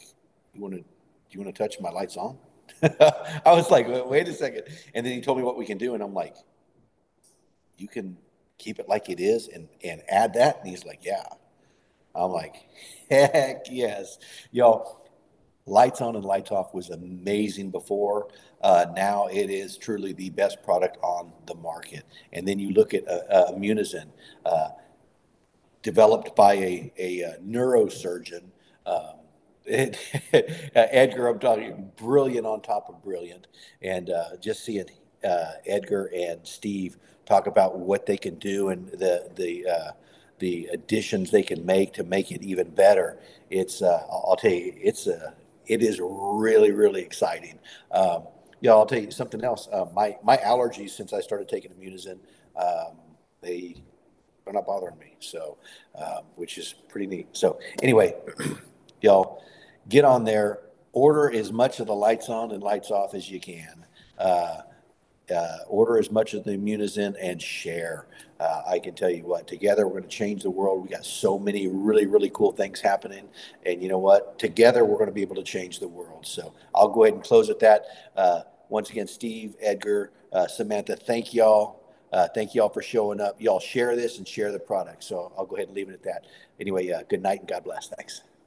you 0.54 0.60
want 0.60 0.74
to 0.74 0.80
do 0.80 0.86
you 1.30 1.40
want 1.40 1.54
to 1.54 1.62
touch 1.62 1.80
my 1.80 1.90
lights 1.90 2.16
on? 2.16 2.38
I 2.82 3.52
was 3.52 3.70
like 3.70 3.86
wait 3.88 4.28
a 4.28 4.32
second. 4.32 4.62
And 4.94 5.04
then 5.04 5.12
he 5.12 5.20
told 5.20 5.38
me 5.38 5.44
what 5.44 5.56
we 5.56 5.66
can 5.66 5.78
do 5.78 5.94
and 5.94 6.02
i'm 6.02 6.14
like 6.14 6.36
you 7.76 7.88
can 7.88 8.16
keep 8.58 8.78
it 8.78 8.88
like 8.88 9.08
it 9.08 9.20
is 9.20 9.48
and 9.48 9.68
and 9.84 10.02
add 10.08 10.34
that? 10.34 10.60
And 10.60 10.68
he's 10.68 10.84
like 10.84 11.00
yeah. 11.02 11.24
I'm 12.14 12.30
like 12.30 12.56
heck 13.10 13.66
yes. 13.70 14.18
Y'all 14.50 15.02
lights 15.66 16.00
on 16.00 16.16
and 16.16 16.24
lights 16.24 16.50
off 16.50 16.74
was 16.74 16.90
amazing 16.90 17.70
before. 17.70 18.28
Uh, 18.60 18.86
now 18.94 19.26
it 19.26 19.50
is 19.50 19.76
truly 19.76 20.12
the 20.12 20.30
best 20.30 20.62
product 20.62 20.98
on 21.02 21.32
the 21.46 21.54
market. 21.56 22.04
And 22.32 22.46
then 22.46 22.58
you 22.58 22.70
look 22.72 22.94
at 22.94 23.06
uh, 23.08 23.20
uh, 23.30 23.52
uh, 24.44 24.68
developed 25.83 26.35
by 26.37 26.55
a, 26.55 26.93
a, 26.99 27.20
a 27.20 27.39
neurosurgeon. 27.39 28.45
Um, 28.87 29.16
it, 29.64 29.99
Edgar, 30.74 31.28
I'm 31.28 31.39
talking 31.39 31.91
brilliant 31.97 32.47
on 32.47 32.62
top 32.62 32.89
of 32.89 33.03
brilliant. 33.03 33.49
And 33.80 34.11
uh, 34.11 34.37
just 34.41 34.64
seeing 34.64 34.87
uh, 35.24 35.53
Edgar 35.66 36.11
and 36.14 36.47
Steve 36.47 36.97
talk 37.26 37.47
about 37.47 37.78
what 37.78 38.07
they 38.07 38.16
can 38.16 38.37
do 38.37 38.70
and 38.70 38.89
the, 38.89 39.30
the, 39.37 39.66
uh, 39.68 39.91
the 40.39 40.68
additions 40.72 41.30
they 41.30 41.43
can 41.43 41.64
make 41.64 41.93
to 41.95 42.05
make 42.05 42.33
it 42.33 42.43
even 42.43 42.68
better. 42.70 43.18
It's, 43.51 43.83
uh, 43.83 44.03
I'll 44.11 44.37
tell 44.37 44.51
you, 44.51 44.74
it's 44.76 45.07
a, 45.07 45.35
it 45.66 45.83
is 45.83 46.01
really, 46.03 46.72
really 46.72 47.03
exciting. 47.03 47.59
Um, 47.93 48.24
yeah, 48.61 48.72
I'll 48.72 48.87
tell 48.87 49.01
you 49.01 49.11
something 49.11 49.45
else. 49.45 49.68
Uh, 49.72 49.87
my, 49.95 50.16
my 50.22 50.37
allergies 50.39 50.91
since 50.91 51.12
I 51.12 51.20
started 51.20 51.49
taking 51.49 51.72
Immunozen, 51.72 52.18
um, 52.57 52.97
they 53.41 53.83
they're 54.45 54.55
not 54.55 54.66
bothering 54.66 54.99
me. 54.99 55.16
So, 55.20 55.59
um, 55.95 56.24
which 56.36 56.59
is 56.59 56.74
pretty 56.88 57.07
neat. 57.07 57.28
So, 57.32 57.59
anyway, 57.82 58.14
y'all 59.01 59.43
get 59.88 60.05
on 60.05 60.24
there, 60.24 60.61
order 60.93 61.30
as 61.30 61.53
much 61.53 61.80
of 61.80 61.86
the 61.86 61.95
lights 61.95 62.28
on 62.28 62.53
and 62.53 62.62
lights 62.62 62.90
off 62.90 63.14
as 63.14 63.30
you 63.30 63.40
can. 63.40 63.84
Uh, 64.18 64.62
uh, 65.32 65.59
order 65.68 65.99
as 65.99 66.11
much 66.11 66.34
of 66.34 66.45
the 66.45 66.53
Immunozen 66.53 67.14
and 67.20 67.40
share. 67.40 68.07
Uh, 68.40 68.62
I 68.66 68.78
can 68.78 68.95
tell 68.95 69.11
you 69.11 69.24
what, 69.24 69.47
together 69.47 69.86
we're 69.86 70.01
going 70.01 70.03
to 70.03 70.09
change 70.09 70.43
the 70.43 70.51
world. 70.51 70.82
We 70.82 70.88
got 70.88 71.05
so 71.05 71.38
many 71.38 71.68
really, 71.68 72.07
really 72.07 72.30
cool 72.34 72.53
things 72.53 72.80
happening. 72.80 73.28
And 73.64 73.82
you 73.82 73.88
know 73.88 73.99
what? 73.99 74.38
Together 74.38 74.84
we're 74.84 74.97
going 74.97 75.09
to 75.09 75.14
be 75.14 75.22
able 75.22 75.36
to 75.36 75.43
change 75.43 75.78
the 75.78 75.88
world. 75.88 76.26
So 76.26 76.53
I'll 76.74 76.88
go 76.88 77.05
ahead 77.05 77.14
and 77.14 77.22
close 77.22 77.51
at 77.51 77.61
that. 77.61 77.84
Uh, 78.16 78.40
once 78.68 78.90
again, 78.90 79.07
Steve, 79.07 79.55
Edgar, 79.61 80.11
uh, 80.32 80.49
Samantha, 80.49 80.97
thank 80.97 81.34
y'all. 81.34 81.82
Uh, 82.12 82.28
thank 82.34 82.54
you 82.54 82.62
all 82.62 82.68
for 82.68 82.82
showing 82.82 83.20
up. 83.20 83.40
Y'all 83.40 83.60
share 83.60 83.96
this 83.96 84.18
and 84.18 84.28
share 84.28 84.52
the 84.52 84.58
product. 84.58 85.02
So 85.04 85.32
I'll 85.36 85.46
go 85.46 85.56
ahead 85.56 85.68
and 85.68 85.76
leave 85.76 85.88
it 85.88 85.94
at 85.94 86.02
that. 86.04 86.26
Anyway, 86.60 86.90
uh, 86.90 87.02
good 87.08 87.22
night 87.22 87.40
and 87.40 87.48
God 87.48 87.64
bless. 87.64 87.88
Thanks. 87.88 88.22